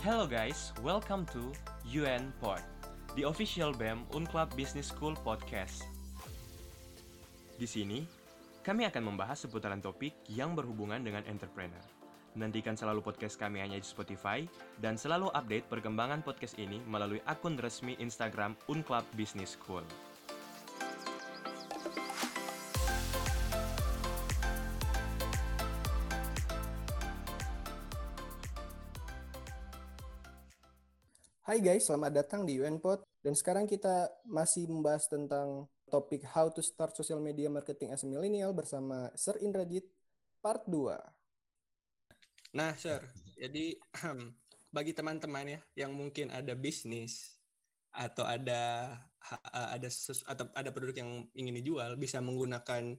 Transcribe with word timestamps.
Hello 0.00 0.24
guys, 0.24 0.72
welcome 0.80 1.28
to 1.28 1.52
UN 1.84 2.32
Pod, 2.40 2.64
the 3.20 3.28
official 3.28 3.68
BEM 3.76 4.08
Unclub 4.16 4.48
Business 4.56 4.88
School 4.88 5.12
podcast. 5.12 5.84
Di 7.60 7.68
sini, 7.68 8.08
kami 8.64 8.88
akan 8.88 9.12
membahas 9.12 9.44
seputaran 9.44 9.84
topik 9.84 10.16
yang 10.32 10.56
berhubungan 10.56 11.04
dengan 11.04 11.20
entrepreneur. 11.28 11.84
Nantikan 12.32 12.80
selalu 12.80 13.04
podcast 13.04 13.36
kami 13.36 13.60
hanya 13.60 13.76
di 13.76 13.84
Spotify 13.84 14.48
dan 14.80 14.96
selalu 14.96 15.28
update 15.36 15.68
perkembangan 15.68 16.24
podcast 16.24 16.56
ini 16.56 16.80
melalui 16.88 17.20
akun 17.28 17.60
resmi 17.60 17.92
Instagram 18.00 18.56
Unclub 18.72 19.04
Business 19.20 19.52
School. 19.52 19.84
Hai 31.50 31.58
guys, 31.58 31.90
selamat 31.90 32.14
datang 32.14 32.46
di 32.46 32.62
UNPod. 32.62 33.02
Dan 33.26 33.34
sekarang 33.34 33.66
kita 33.66 34.06
masih 34.22 34.70
membahas 34.70 35.10
tentang 35.10 35.66
topik 35.90 36.22
How 36.22 36.46
to 36.54 36.62
Start 36.62 36.94
Social 36.94 37.18
Media 37.18 37.50
Marketing 37.50 37.90
as 37.90 38.06
a 38.06 38.06
Millennial 38.06 38.54
bersama 38.54 39.10
Sir 39.18 39.34
Indrajit 39.42 39.82
part 40.38 40.62
2. 40.70 40.94
Nah, 42.54 42.70
Sir, 42.78 43.02
jadi 43.34 43.74
bagi 44.78 44.94
teman-teman 44.94 45.58
ya 45.58 45.60
yang 45.74 45.90
mungkin 45.90 46.30
ada 46.30 46.54
bisnis 46.54 47.34
atau 47.90 48.22
ada 48.22 48.94
ada 49.42 49.88
sesu, 49.90 50.22
atau 50.30 50.46
ada 50.54 50.70
produk 50.70 51.02
yang 51.02 51.26
ingin 51.34 51.58
dijual 51.58 51.98
bisa 51.98 52.22
menggunakan 52.22 52.94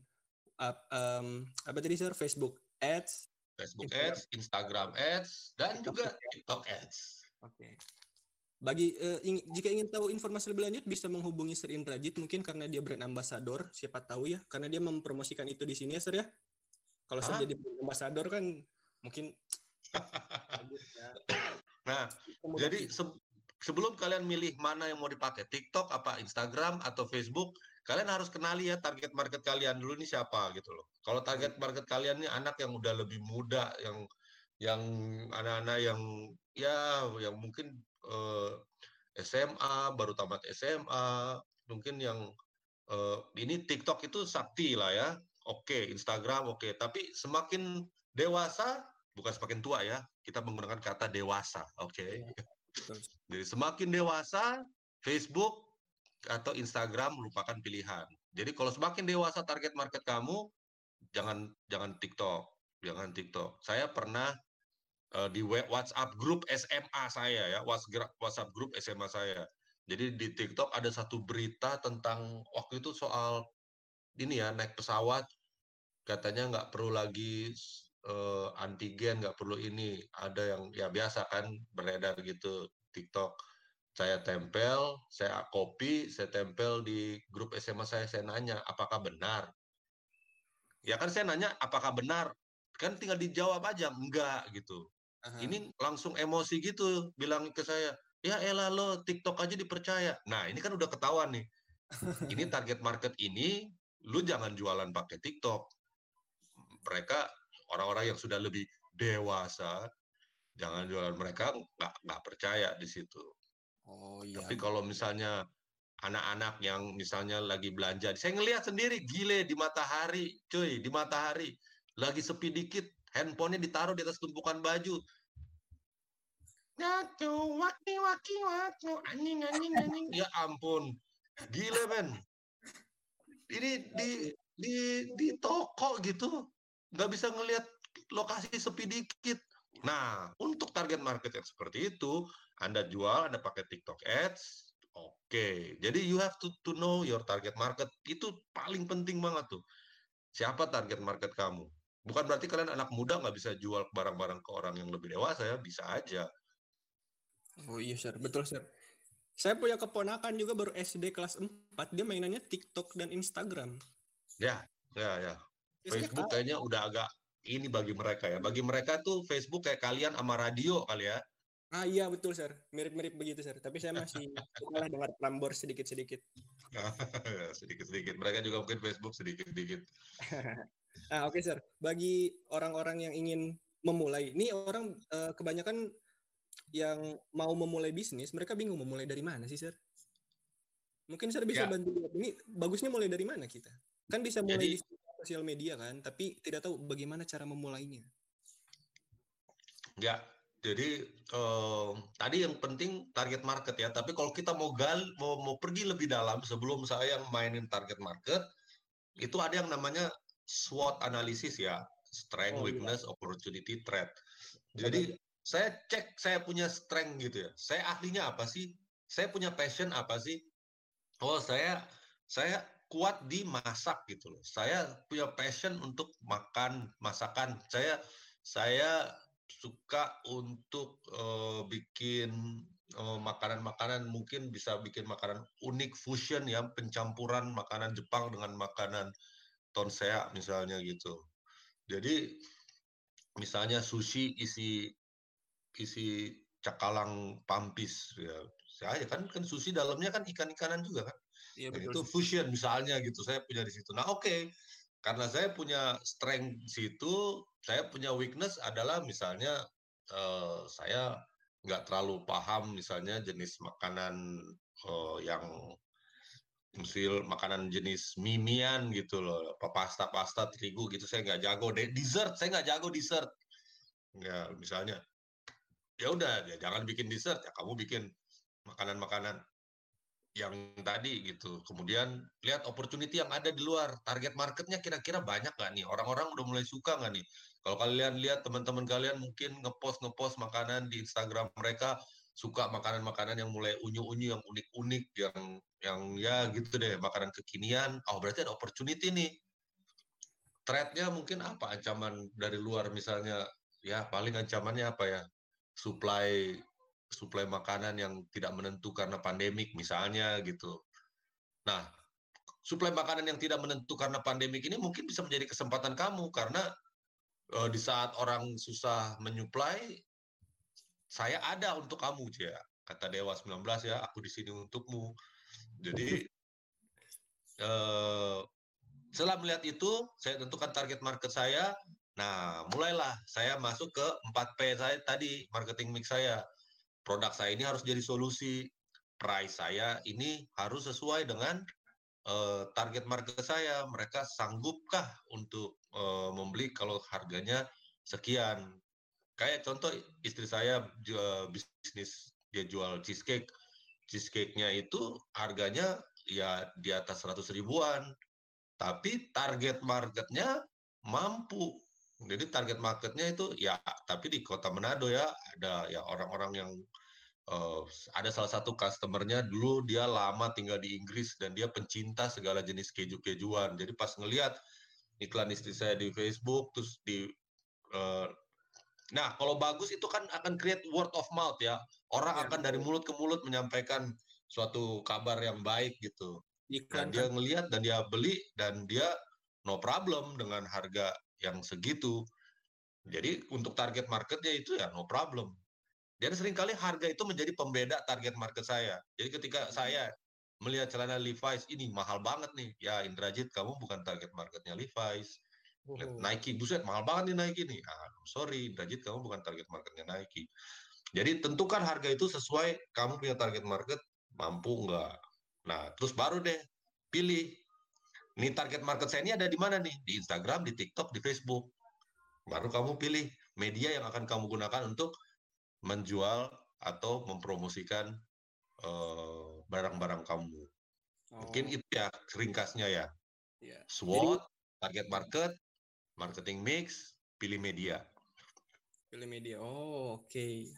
um, 0.91 1.47
apa 1.47 1.79
tadi 1.79 1.95
Sir 1.95 2.11
Facebook 2.19 2.59
Ads, 2.83 3.31
Facebook 3.55 3.95
Ads, 3.95 4.27
Instagram 4.35 4.91
Ads, 4.99 5.55
dan 5.55 5.79
juga 5.79 6.11
TikTok 6.35 6.67
Ads. 6.67 7.23
Oke. 7.47 7.55
Okay. 7.55 8.00
Bagi 8.61 8.93
uh, 9.01 9.17
ing, 9.25 9.41
jika 9.57 9.73
ingin 9.73 9.89
tahu 9.89 10.13
informasi 10.13 10.53
lebih 10.53 10.69
lanjut 10.69 10.85
bisa 10.85 11.09
menghubungi 11.09 11.57
Sir 11.57 11.73
Indrajit 11.73 12.13
mungkin 12.21 12.45
karena 12.45 12.69
dia 12.69 12.77
brand 12.77 13.01
ambassador, 13.01 13.73
siapa 13.73 14.05
tahu 14.05 14.29
ya, 14.29 14.39
karena 14.45 14.69
dia 14.69 14.77
mempromosikan 14.77 15.49
itu 15.49 15.65
di 15.65 15.73
sini 15.73 15.97
ya 15.97 16.01
Sir 16.01 16.21
ya. 16.21 16.25
Kalau 17.09 17.25
saya 17.25 17.41
jadi 17.41 17.57
brand 17.57 17.77
ambassador 17.81 18.25
kan 18.29 18.43
mungkin 19.01 19.33
Nah, 21.81 22.05
jadi 22.61 22.85
se 22.87 23.01
sebelum 23.61 23.97
kalian 23.97 24.25
milih 24.25 24.57
mana 24.57 24.89
yang 24.89 25.01
mau 25.01 25.09
dipakai, 25.09 25.49
TikTok 25.49 25.89
apa 25.89 26.17
Instagram 26.21 26.81
atau 26.81 27.05
Facebook, 27.09 27.57
kalian 27.85 28.09
harus 28.09 28.29
kenali 28.29 28.69
ya 28.69 28.77
target 28.77 29.13
market 29.17 29.41
kalian 29.41 29.81
dulu 29.81 29.97
nih 29.97 30.09
siapa 30.09 30.53
gitu 30.53 30.69
loh. 30.73 30.89
Kalau 31.01 31.25
target 31.25 31.57
market 31.57 31.85
kalian 31.89 32.21
nih 32.21 32.29
anak 32.29 32.57
yang 32.61 32.73
udah 32.73 32.93
lebih 32.93 33.21
muda, 33.25 33.73
yang 33.81 34.05
yang 34.61 34.81
anak-anak 35.33 35.77
yang 35.81 36.01
ya 36.53 37.05
yang 37.17 37.33
mungkin 37.37 37.81
eh, 38.07 38.53
SMA, 39.21 39.93
baru 39.93 40.15
tamat 40.15 40.41
SMA, 40.55 41.37
mungkin 41.67 41.99
yang 41.99 42.31
uh, 42.91 43.19
ini 43.35 43.63
TikTok 43.67 44.07
itu 44.07 44.23
sakti 44.23 44.73
lah 44.79 44.91
ya. 44.95 45.09
Oke, 45.49 45.89
Instagram 45.89 46.53
oke, 46.53 46.77
tapi 46.77 47.11
semakin 47.17 47.83
dewasa 48.13 48.85
bukan 49.17 49.33
semakin 49.33 49.59
tua 49.59 49.83
ya, 49.83 49.99
kita 50.23 50.39
menggunakan 50.39 50.79
kata 50.79 51.11
dewasa, 51.11 51.65
oke. 51.81 51.91
Okay? 51.91 52.23
Iya, 52.23 52.43
Jadi 53.27 53.43
semakin 53.43 53.89
dewasa, 53.91 54.63
Facebook 55.01 55.59
atau 56.29 56.53
Instagram 56.53 57.17
merupakan 57.17 57.57
pilihan. 57.59 58.05
Jadi 58.31 58.53
kalau 58.53 58.71
semakin 58.71 59.03
dewasa 59.09 59.41
target 59.43 59.73
market 59.73 60.05
kamu, 60.05 60.47
jangan 61.11 61.49
jangan 61.67 61.97
TikTok, 61.97 62.47
jangan 62.85 63.11
TikTok. 63.11 63.59
Saya 63.59 63.89
pernah 63.89 64.31
uh, 65.15 65.29
di 65.31 65.43
WhatsApp 65.43 66.15
grup 66.15 66.47
SMA 66.47 67.03
saya 67.11 67.43
ya, 67.57 67.59
WhatsApp 67.65 68.51
grup 68.55 68.71
SMA 68.79 69.07
saya. 69.11 69.43
Jadi 69.89 70.15
di 70.15 70.27
TikTok 70.31 70.71
ada 70.71 70.87
satu 70.87 71.25
berita 71.25 71.81
tentang 71.83 72.45
waktu 72.55 72.79
itu 72.79 72.95
soal 72.95 73.43
ini 74.19 74.39
ya 74.39 74.53
naik 74.53 74.77
pesawat 74.77 75.25
katanya 76.05 76.47
nggak 76.51 76.67
perlu 76.71 76.93
lagi 76.93 77.51
uh, 78.07 78.55
antigen 78.61 79.19
nggak 79.19 79.35
perlu 79.35 79.59
ini. 79.59 79.99
Ada 80.15 80.55
yang 80.55 80.71
ya 80.71 80.87
biasa 80.87 81.27
kan 81.27 81.51
beredar 81.75 82.15
gitu 82.23 82.69
TikTok. 82.95 83.35
Saya 83.91 84.23
tempel 84.23 84.95
saya 85.11 85.43
copy 85.51 86.07
saya 86.07 86.31
tempel 86.31 86.79
di 86.87 87.19
grup 87.27 87.51
SMA 87.59 87.83
saya 87.83 88.07
saya 88.07 88.23
nanya 88.23 88.63
apakah 88.63 89.03
benar? 89.03 89.51
Ya 90.87 90.95
kan 90.95 91.11
saya 91.11 91.27
nanya 91.27 91.51
apakah 91.59 91.91
benar? 91.91 92.31
Kan 92.79 92.95
tinggal 92.95 93.19
dijawab 93.19 93.61
aja 93.67 93.91
enggak 93.91 94.47
gitu 94.55 94.87
Aha. 95.21 95.37
ini 95.45 95.69
langsung 95.77 96.17
emosi 96.17 96.57
gitu 96.61 97.13
bilang 97.13 97.53
ke 97.53 97.61
saya 97.61 97.93
ya 98.25 98.41
elah 98.41 98.73
lo 98.73 99.05
TikTok 99.05 99.37
aja 99.37 99.53
dipercaya 99.53 100.17
nah 100.25 100.49
ini 100.49 100.57
kan 100.57 100.73
udah 100.73 100.89
ketahuan 100.89 101.29
nih 101.29 101.45
ini 102.29 102.43
target 102.53 102.81
market 102.81 103.13
ini 103.21 103.69
lu 104.09 104.25
jangan 104.25 104.57
jualan 104.57 104.89
pakai 104.89 105.21
TikTok 105.21 105.69
mereka 106.89 107.29
orang-orang 107.69 108.13
yang 108.13 108.17
sudah 108.17 108.41
lebih 108.41 108.65
dewasa 108.97 109.85
jangan 110.55 110.85
jualan 110.87 111.15
mereka 111.15 111.55
nggak 111.55 111.93
nggak 112.05 112.21
percaya 112.21 112.69
di 112.75 112.87
situ. 112.87 113.23
Oh 113.87 114.21
iya. 114.21 114.43
Tapi 114.43 114.55
kalau 114.59 114.83
misalnya 114.83 115.47
anak-anak 116.01 116.61
yang 116.65 116.97
misalnya 116.97 117.41
lagi 117.41 117.69
belanja, 117.73 118.13
saya 118.17 118.37
ngelihat 118.37 118.65
sendiri 118.65 119.05
gile 119.05 119.45
di 119.45 119.53
matahari, 119.53 120.33
cuy 120.49 120.81
di 120.81 120.89
matahari 120.89 121.53
lagi 121.99 122.21
sepi 122.23 122.49
dikit, 122.49 122.87
handphonenya 123.15 123.63
ditaruh 123.63 123.95
di 123.95 124.03
atas 124.03 124.19
tumpukan 124.19 124.59
baju. 124.63 124.99
Ngaco, 126.79 127.61
waki 127.61 127.95
waki 127.99 128.35
waki, 128.41 128.91
anjing 129.13 129.39
anjing 129.45 129.73
anjing. 129.77 130.05
Ya 130.15 130.27
ampun, 130.41 130.95
gile 131.53 131.83
men. 131.91 132.07
Ini 133.51 133.91
di 133.93 134.09
di 134.55 134.75
di 135.19 135.27
toko 135.37 135.99
gitu 135.99 136.47
nggak 136.95 137.09
bisa 137.11 137.29
ngelihat 137.31 137.65
lokasi 138.15 138.55
sepi 138.55 138.87
dikit. 138.87 139.39
Nah, 139.81 140.29
untuk 140.37 140.69
target 140.71 141.01
market 141.01 141.33
yang 141.33 141.47
seperti 141.47 141.95
itu, 141.95 142.27
Anda 142.61 142.85
jual, 142.85 143.31
Anda 143.31 143.41
pakai 143.41 143.65
TikTok 143.65 144.03
Ads, 144.05 144.71
oke. 144.93 145.15
Okay. 145.27 145.75
Jadi 145.81 146.05
you 146.05 146.21
have 146.21 146.37
to 146.37 146.51
to 146.61 146.77
know 146.77 147.01
your 147.01 147.23
target 147.25 147.55
market. 147.57 147.89
Itu 148.05 148.45
paling 148.53 148.85
penting 148.85 149.19
banget 149.23 149.47
tuh. 149.49 149.63
Siapa 150.31 150.69
target 150.69 151.03
market 151.03 151.35
kamu? 151.35 151.67
Bukan 152.01 152.25
berarti 152.25 152.49
kalian 152.49 152.73
anak 152.73 152.89
muda 152.89 153.21
nggak 153.21 153.35
bisa 153.37 153.53
jual 153.53 153.85
barang-barang 153.93 154.41
ke 154.41 154.49
orang 154.49 154.73
yang 154.77 154.89
lebih 154.89 155.13
dewasa 155.13 155.45
ya, 155.45 155.55
bisa 155.61 155.85
aja. 155.85 156.25
Oh 157.69 157.77
iya, 157.77 157.93
sir. 157.93 158.17
Betul, 158.17 158.47
sir. 158.49 158.65
Saya 159.37 159.57
punya 159.57 159.77
keponakan 159.77 160.33
juga 160.37 160.53
baru 160.53 160.71
SD 160.77 161.13
kelas 161.13 161.37
4, 161.37 161.49
dia 161.93 162.05
mainannya 162.05 162.41
TikTok 162.41 162.97
dan 162.97 163.09
Instagram. 163.13 163.77
Ya, 164.41 164.65
ya, 164.97 165.11
ya. 165.21 165.35
Facebook 165.81 166.29
kayaknya 166.29 166.61
udah 166.61 166.89
agak 166.93 167.09
ini 167.49 167.65
bagi 167.69 167.93
mereka 167.97 168.29
ya. 168.29 168.37
Bagi 168.37 168.61
mereka 168.61 169.01
tuh 169.01 169.25
Facebook 169.25 169.65
kayak 169.65 169.81
kalian 169.81 170.13
sama 170.13 170.37
radio 170.37 170.85
kali 170.85 171.09
ya. 171.09 171.17
Ah 171.71 171.87
iya 171.87 172.11
betul 172.11 172.35
sir, 172.35 172.51
mirip-mirip 172.75 173.15
begitu 173.15 173.39
sir. 173.39 173.55
Tapi 173.57 173.79
saya 173.79 173.95
masih 173.95 174.27
malah 174.75 174.91
dengar 174.91 175.09
Prambors 175.17 175.63
sedikit-sedikit. 175.63 176.19
sedikit-sedikit. 177.59 178.19
Mereka 178.19 178.43
juga 178.43 178.61
mungkin 178.61 178.77
Facebook 178.83 179.15
sedikit-sedikit. 179.15 179.81
nah 181.11 181.27
oke 181.27 181.37
okay, 181.37 181.41
sir, 181.43 181.57
bagi 181.79 182.31
orang-orang 182.51 183.09
yang 183.09 183.13
ingin 183.15 183.41
memulai, 183.81 184.31
ini 184.31 184.53
orang 184.53 184.93
uh, 185.11 185.33
kebanyakan 185.33 185.89
yang 186.71 187.19
mau 187.35 187.51
memulai 187.51 187.91
bisnis, 187.91 188.31
mereka 188.31 188.55
bingung 188.55 188.79
memulai 188.79 189.03
dari 189.03 189.23
mana 189.23 189.43
sih 189.47 189.59
sir? 189.59 189.73
Mungkin 191.11 191.27
sir 191.33 191.43
bisa 191.43 191.67
ya. 191.67 191.69
bantu. 191.69 191.91
Ini 192.15 192.39
bagusnya 192.47 192.87
mulai 192.87 193.11
dari 193.11 193.27
mana 193.27 193.43
kita? 193.43 193.71
Kan 194.07 194.23
bisa 194.23 194.39
mulai 194.39 194.79
Jadi, 194.79 194.79
sosial 195.19 195.43
media 195.43 195.75
kan, 195.75 195.99
tapi 195.99 196.39
tidak 196.39 196.63
tahu 196.63 196.79
bagaimana 196.87 197.27
cara 197.27 197.43
memulainya. 197.43 197.99
Ya, 199.99 200.23
jadi 200.63 201.03
eh, 201.09 201.91
tadi 202.15 202.47
yang 202.47 202.55
penting 202.63 203.11
target 203.11 203.43
market 203.43 203.75
ya. 203.75 203.91
Tapi 203.91 204.15
kalau 204.15 204.31
kita 204.31 204.55
mau 204.55 204.71
gal, 204.71 205.03
mau 205.19 205.41
mau 205.43 205.59
pergi 205.59 205.83
lebih 205.83 206.07
dalam 206.07 206.39
sebelum 206.47 206.87
saya 206.87 207.19
mainin 207.33 207.67
target 207.67 207.99
market, 207.99 208.41
itu 209.19 209.35
ada 209.43 209.59
yang 209.59 209.67
namanya 209.67 210.07
SWOT 210.45 211.01
analisis 211.05 211.57
ya, 211.61 211.85
strength, 212.11 212.59
oh, 212.59 212.67
iya. 212.67 212.75
weakness, 212.75 213.01
iya. 213.03 213.09
opportunity, 213.11 213.73
threat. 213.87 214.11
Jadi 214.75 215.15
saya 215.41 215.73
cek 215.89 216.15
saya 216.15 216.39
punya 216.43 216.69
strength 216.69 217.17
gitu 217.19 217.47
ya. 217.47 217.51
Saya 217.57 217.81
ahlinya 217.97 218.31
apa 218.31 218.45
sih? 218.45 218.75
Saya 219.09 219.27
punya 219.33 219.51
passion 219.51 219.91
apa 219.91 220.15
sih? 220.21 220.39
Oh 221.21 221.41
saya 221.41 221.83
saya 222.29 222.63
kuat 222.91 223.23
di 223.27 223.43
masak 223.47 224.03
gitu 224.07 224.31
loh. 224.31 224.43
Saya 224.43 224.87
punya 225.07 225.31
passion 225.33 225.79
untuk 225.83 226.13
makan 226.23 226.91
masakan. 227.03 227.59
Saya 227.71 227.99
saya 228.43 229.11
suka 229.47 230.09
untuk 230.31 231.03
uh, 231.13 231.67
bikin 231.67 232.63
makanan-makanan 232.99 234.03
uh, 234.03 234.11
mungkin 234.11 234.51
bisa 234.51 234.75
bikin 234.83 235.07
makanan 235.07 235.47
unik 235.63 235.95
fusion 235.95 236.43
ya 236.43 236.59
pencampuran 236.75 237.55
makanan 237.55 237.95
Jepang 237.95 238.35
dengan 238.35 238.51
makanan 238.59 239.15
tonsea 239.71 240.31
misalnya 240.35 240.79
gitu. 240.83 241.27
Jadi 241.87 242.35
misalnya 243.39 243.79
sushi 243.79 244.35
isi 244.39 244.91
isi 245.79 246.35
cakalang 246.61 247.41
pampis 247.47 248.13
ya 248.19 248.37
saya 248.81 249.05
kan 249.07 249.25
kan 249.31 249.43
sushi 249.45 249.71
dalamnya 249.71 250.11
kan 250.11 250.25
ikan-ikanan 250.25 250.83
juga 250.83 251.07
kan 251.09 251.17
Iya 251.59 251.67
Dan 251.67 251.83
betul. 251.83 251.91
itu 251.91 252.01
fusion 252.07 252.47
misalnya 252.47 252.95
gitu 253.03 253.27
saya 253.27 253.43
punya 253.43 253.67
di 253.67 253.71
situ 253.75 253.91
nah 253.91 254.07
oke 254.07 254.51
karena 255.03 255.25
saya 255.27 255.51
punya 255.51 255.99
strength 256.05 256.63
situ 256.69 257.43
saya 257.65 257.91
punya 257.91 258.15
weakness 258.15 258.55
adalah 258.63 259.03
misalnya 259.03 259.59
eh, 260.15 260.59
saya 260.71 261.19
nggak 261.67 261.91
terlalu 261.91 262.23
paham 262.23 262.71
misalnya 262.71 263.19
jenis 263.19 263.59
makanan 263.59 264.39
eh, 264.87 265.17
yang 265.27 265.43
misal 266.71 267.27
makanan 267.27 267.67
jenis 267.67 268.15
mimian 268.15 268.95
gitu 268.95 269.19
loh 269.19 269.59
apa 269.59 269.75
pasta-pasta 269.75 270.47
terigu 270.55 270.87
gitu 270.87 271.03
saya 271.03 271.27
nggak 271.27 271.43
jago 271.43 271.67
De- 271.75 271.91
dessert 271.91 272.39
saya 272.39 272.59
nggak 272.59 272.67
jago 272.67 272.87
dessert. 272.87 273.29
Ya 274.15 274.47
misalnya 274.55 275.03
ya 275.99 276.11
udah 276.11 276.47
ya 276.47 276.55
jangan 276.59 276.87
bikin 276.87 277.11
dessert 277.11 277.43
ya 277.43 277.51
kamu 277.59 277.75
bikin 277.75 278.07
makanan-makanan 278.63 279.43
yang 280.31 280.53
tadi 280.79 281.27
gitu. 281.27 281.59
Kemudian 281.67 282.23
lihat 282.47 282.63
opportunity 282.63 283.19
yang 283.19 283.27
ada 283.27 283.51
di 283.51 283.59
luar. 283.59 283.91
Target 284.07 284.31
marketnya 284.39 284.79
kira-kira 284.79 285.19
banyak 285.19 285.51
nggak 285.51 285.71
nih? 285.75 285.83
Orang-orang 285.83 286.31
udah 286.31 286.45
mulai 286.47 286.63
suka 286.63 286.95
nggak 286.95 287.19
nih? 287.19 287.25
Kalau 287.61 287.77
kalian 287.77 288.15
lihat 288.17 288.41
teman-teman 288.41 288.87
kalian 288.87 289.19
mungkin 289.19 289.59
ngepost 289.59 290.01
ngepost 290.01 290.39
makanan 290.39 290.87
di 290.87 291.03
Instagram 291.03 291.51
mereka 291.53 291.99
suka 292.31 292.71
makanan-makanan 292.71 293.43
yang 293.43 293.51
mulai 293.51 293.75
unyu-unyu 293.83 294.33
yang 294.37 294.43
unik-unik 294.43 295.05
yang 295.19 295.39
yang 295.83 295.99
ya 296.17 296.35
gitu 296.55 296.79
deh 296.79 296.95
makanan 296.97 297.29
kekinian. 297.35 297.99
Oh 298.09 298.17
berarti 298.23 298.47
ada 298.47 298.53
opportunity 298.55 299.11
nih. 299.11 299.31
Threatnya 300.63 301.11
mungkin 301.11 301.43
apa? 301.43 301.75
Ancaman 301.75 302.31
dari 302.37 302.57
luar 302.61 302.93
misalnya 302.93 303.43
ya 303.83 304.07
paling 304.07 304.37
ancamannya 304.37 304.85
apa 304.87 305.03
ya? 305.09 305.21
Supply 305.75 306.55
supply 307.11 307.43
makanan 307.43 307.99
yang 307.99 308.23
tidak 308.31 308.55
menentu 308.55 308.95
karena 308.95 309.19
pandemik 309.19 309.75
misalnya 309.75 310.39
gitu. 310.45 310.79
Nah 311.67 311.83
supply 312.63 312.93
makanan 312.93 313.27
yang 313.27 313.39
tidak 313.41 313.59
menentu 313.59 313.97
karena 313.97 314.21
pandemik 314.21 314.63
ini 314.63 314.77
mungkin 314.77 315.09
bisa 315.09 315.25
menjadi 315.25 315.49
kesempatan 315.49 315.97
kamu 315.97 316.29
karena 316.31 316.61
eh, 317.57 317.67
di 317.73 317.79
saat 317.81 318.15
orang 318.15 318.55
susah 318.55 319.17
menyuplai 319.19 319.99
saya 321.11 321.43
ada 321.43 321.75
untuk 321.75 321.99
kamu 321.99 322.31
ya 322.39 322.55
kata 322.87 323.11
Dewa 323.11 323.35
19 323.35 323.63
ya 323.83 323.99
aku 323.99 324.23
di 324.23 324.31
sini 324.31 324.51
untukmu. 324.51 325.11
Jadi 325.83 326.23
eh, 327.59 328.39
setelah 329.11 329.35
melihat 329.43 329.63
itu 329.67 330.07
saya 330.15 330.39
tentukan 330.39 330.71
target 330.71 331.03
market 331.03 331.31
saya. 331.31 331.75
Nah 332.15 332.63
mulailah 332.71 333.11
saya 333.27 333.59
masuk 333.59 333.91
ke 333.91 334.07
4P 334.35 334.79
saya 334.79 334.97
tadi 335.03 335.43
marketing 335.51 335.91
mix 335.91 336.11
saya. 336.11 336.39
Produk 337.03 337.35
saya 337.35 337.55
ini 337.55 337.67
harus 337.67 337.83
jadi 337.83 337.99
solusi. 337.99 338.67
Price 339.21 339.61
saya 339.61 340.01
ini 340.09 340.49
harus 340.57 340.89
sesuai 340.89 341.29
dengan 341.29 341.61
eh, 342.25 342.63
target 342.73 343.05
market 343.05 343.43
saya. 343.43 343.85
Mereka 343.87 344.23
sanggupkah 344.25 345.05
untuk 345.35 345.75
eh, 345.91 346.29
membeli 346.33 346.71
kalau 346.71 346.97
harganya 347.11 347.67
sekian 348.01 348.80
kayak 349.41 349.65
contoh 349.65 349.89
istri 350.21 350.45
saya 350.45 350.85
jual 351.01 351.49
bisnis 351.49 352.37
dia 352.53 352.61
jual 352.69 353.01
cheesecake. 353.01 353.49
Cheesecake-nya 354.05 354.69
itu 354.75 355.17
harganya 355.33 355.97
ya 356.29 356.69
di 356.77 356.93
atas 356.93 357.25
100 357.25 357.49
ribuan. 357.57 358.05
Tapi 358.77 359.33
target 359.33 359.81
marketnya 359.81 360.61
mampu. 361.07 361.81
Jadi 362.21 362.53
target 362.53 362.77
marketnya 362.77 363.33
itu 363.33 363.49
ya 363.57 363.81
tapi 364.05 364.29
di 364.29 364.45
kota 364.45 364.69
Manado 364.69 365.09
ya 365.09 365.25
ada 365.57 365.89
ya 365.89 366.05
orang-orang 366.05 366.51
yang 366.53 366.71
eh, 367.49 367.81
ada 368.13 368.29
salah 368.29 368.51
satu 368.51 368.77
customernya 368.77 369.41
dulu 369.49 369.81
dia 369.89 370.05
lama 370.05 370.53
tinggal 370.53 370.77
di 370.77 370.93
Inggris 370.93 371.33
dan 371.41 371.57
dia 371.57 371.65
pencinta 371.65 372.29
segala 372.29 372.61
jenis 372.61 372.93
keju-kejuan. 372.93 373.73
Jadi 373.73 373.97
pas 373.97 374.13
ngelihat 374.21 374.53
iklan 375.17 375.49
istri 375.49 375.73
saya 375.73 375.97
di 375.97 376.13
Facebook 376.13 376.77
terus 376.77 377.01
di 377.01 377.25
eh, 377.97 378.27
Nah, 379.11 379.35
kalau 379.35 379.59
bagus 379.59 379.91
itu 379.91 380.07
kan 380.07 380.23
akan 380.31 380.55
create 380.55 380.83
word 380.91 381.11
of 381.13 381.27
mouth 381.35 381.59
ya. 381.59 381.75
Orang 382.15 382.35
Ya, 382.35 382.47
akan 382.47 382.59
dari 382.63 382.79
mulut 382.79 383.03
ke 383.03 383.11
mulut 383.19 383.43
menyampaikan 383.43 384.11
suatu 384.47 385.03
kabar 385.03 385.39
yang 385.43 385.59
baik 385.63 385.99
gitu. 385.99 386.39
Dan 386.87 386.87
Iklan 386.87 387.07
dia 387.11 387.23
kan. 387.27 387.31
ngelihat 387.35 387.65
dan 387.67 387.79
dia 387.83 387.99
beli 388.07 388.39
dan 388.55 388.87
dia 388.87 389.07
no 389.67 389.77
problem 389.83 390.39
dengan 390.39 390.63
harga 390.63 391.11
yang 391.43 391.59
segitu. 391.59 392.23
Jadi 393.07 393.43
untuk 393.51 393.75
target 393.75 394.07
marketnya 394.07 394.53
itu 394.55 394.79
ya 394.79 394.87
no 394.95 395.03
problem. 395.07 395.51
Dan 396.21 396.37
sering 396.37 396.53
kali 396.53 396.71
harga 396.77 397.09
itu 397.09 397.23
menjadi 397.25 397.51
pembeda 397.57 397.97
target 398.05 398.37
market 398.37 398.63
saya. 398.63 398.95
Jadi 399.17 399.29
ketika 399.41 399.67
saya 399.73 400.13
melihat 400.61 400.87
celana 400.93 401.17
Levi's 401.17 401.65
ini 401.73 401.89
mahal 401.89 402.21
banget 402.21 402.53
nih, 402.53 402.69
ya 402.77 403.01
Indrajit 403.01 403.49
kamu 403.49 403.73
bukan 403.81 404.05
target 404.05 404.29
marketnya 404.37 404.77
Levi's. 404.77 405.41
Lihat. 405.89 406.21
Nike, 406.21 406.53
buset 406.55 406.85
mahal 406.85 407.01
banget 407.01 407.33
nih 407.33 407.37
Nike 407.41 407.63
nih. 407.65 407.81
Ah, 407.89 408.09
sorry, 408.29 408.69
Indrajit 408.69 409.01
kamu 409.01 409.25
bukan 409.25 409.41
target 409.41 409.65
marketnya 409.67 410.05
Nike. 410.05 410.45
Jadi 411.11 411.43
tentukan 411.43 411.81
harga 411.83 412.07
itu 412.07 412.29
sesuai 412.29 412.93
kamu 412.95 413.19
punya 413.19 413.35
target 413.35 413.65
market 413.65 413.99
mampu 414.37 414.87
nggak. 414.87 415.15
Nah, 415.67 415.91
terus 415.97 416.13
baru 416.15 416.39
deh 416.39 416.57
pilih. 417.11 417.51
Nih 418.39 418.55
target 418.55 418.85
market 418.85 419.11
saya 419.11 419.27
ini 419.27 419.35
ada 419.35 419.49
di 419.49 419.59
mana 419.59 419.81
nih? 419.81 419.91
Di 420.07 420.21
Instagram, 420.21 420.63
di 420.63 420.71
TikTok, 420.77 421.11
di 421.11 421.19
Facebook. 421.19 421.67
Baru 422.47 422.71
kamu 422.71 422.95
pilih 422.95 423.27
media 423.59 423.91
yang 423.99 424.07
akan 424.07 424.23
kamu 424.23 424.47
gunakan 424.47 424.87
untuk 424.87 425.11
menjual 425.83 426.47
atau 426.81 427.27
mempromosikan 427.27 428.15
eh, 428.81 429.53
barang-barang 429.67 430.23
kamu. 430.23 430.61
Mungkin 431.31 431.63
Oh, 431.67 431.75
itu 431.75 431.85
ya 431.91 432.07
ringkasnya 432.35 432.87
ya. 432.87 433.05
iya. 433.63 433.79
SWOT, 433.87 434.41
target 434.81 435.07
market, 435.07 435.51
marketing 436.15 436.63
mix, 436.63 437.15
pilih 437.41 437.59
media. 437.59 438.03
Pilih 439.11 439.27
media. 439.27 439.55
Oh, 439.59 440.23
oke. 440.23 440.71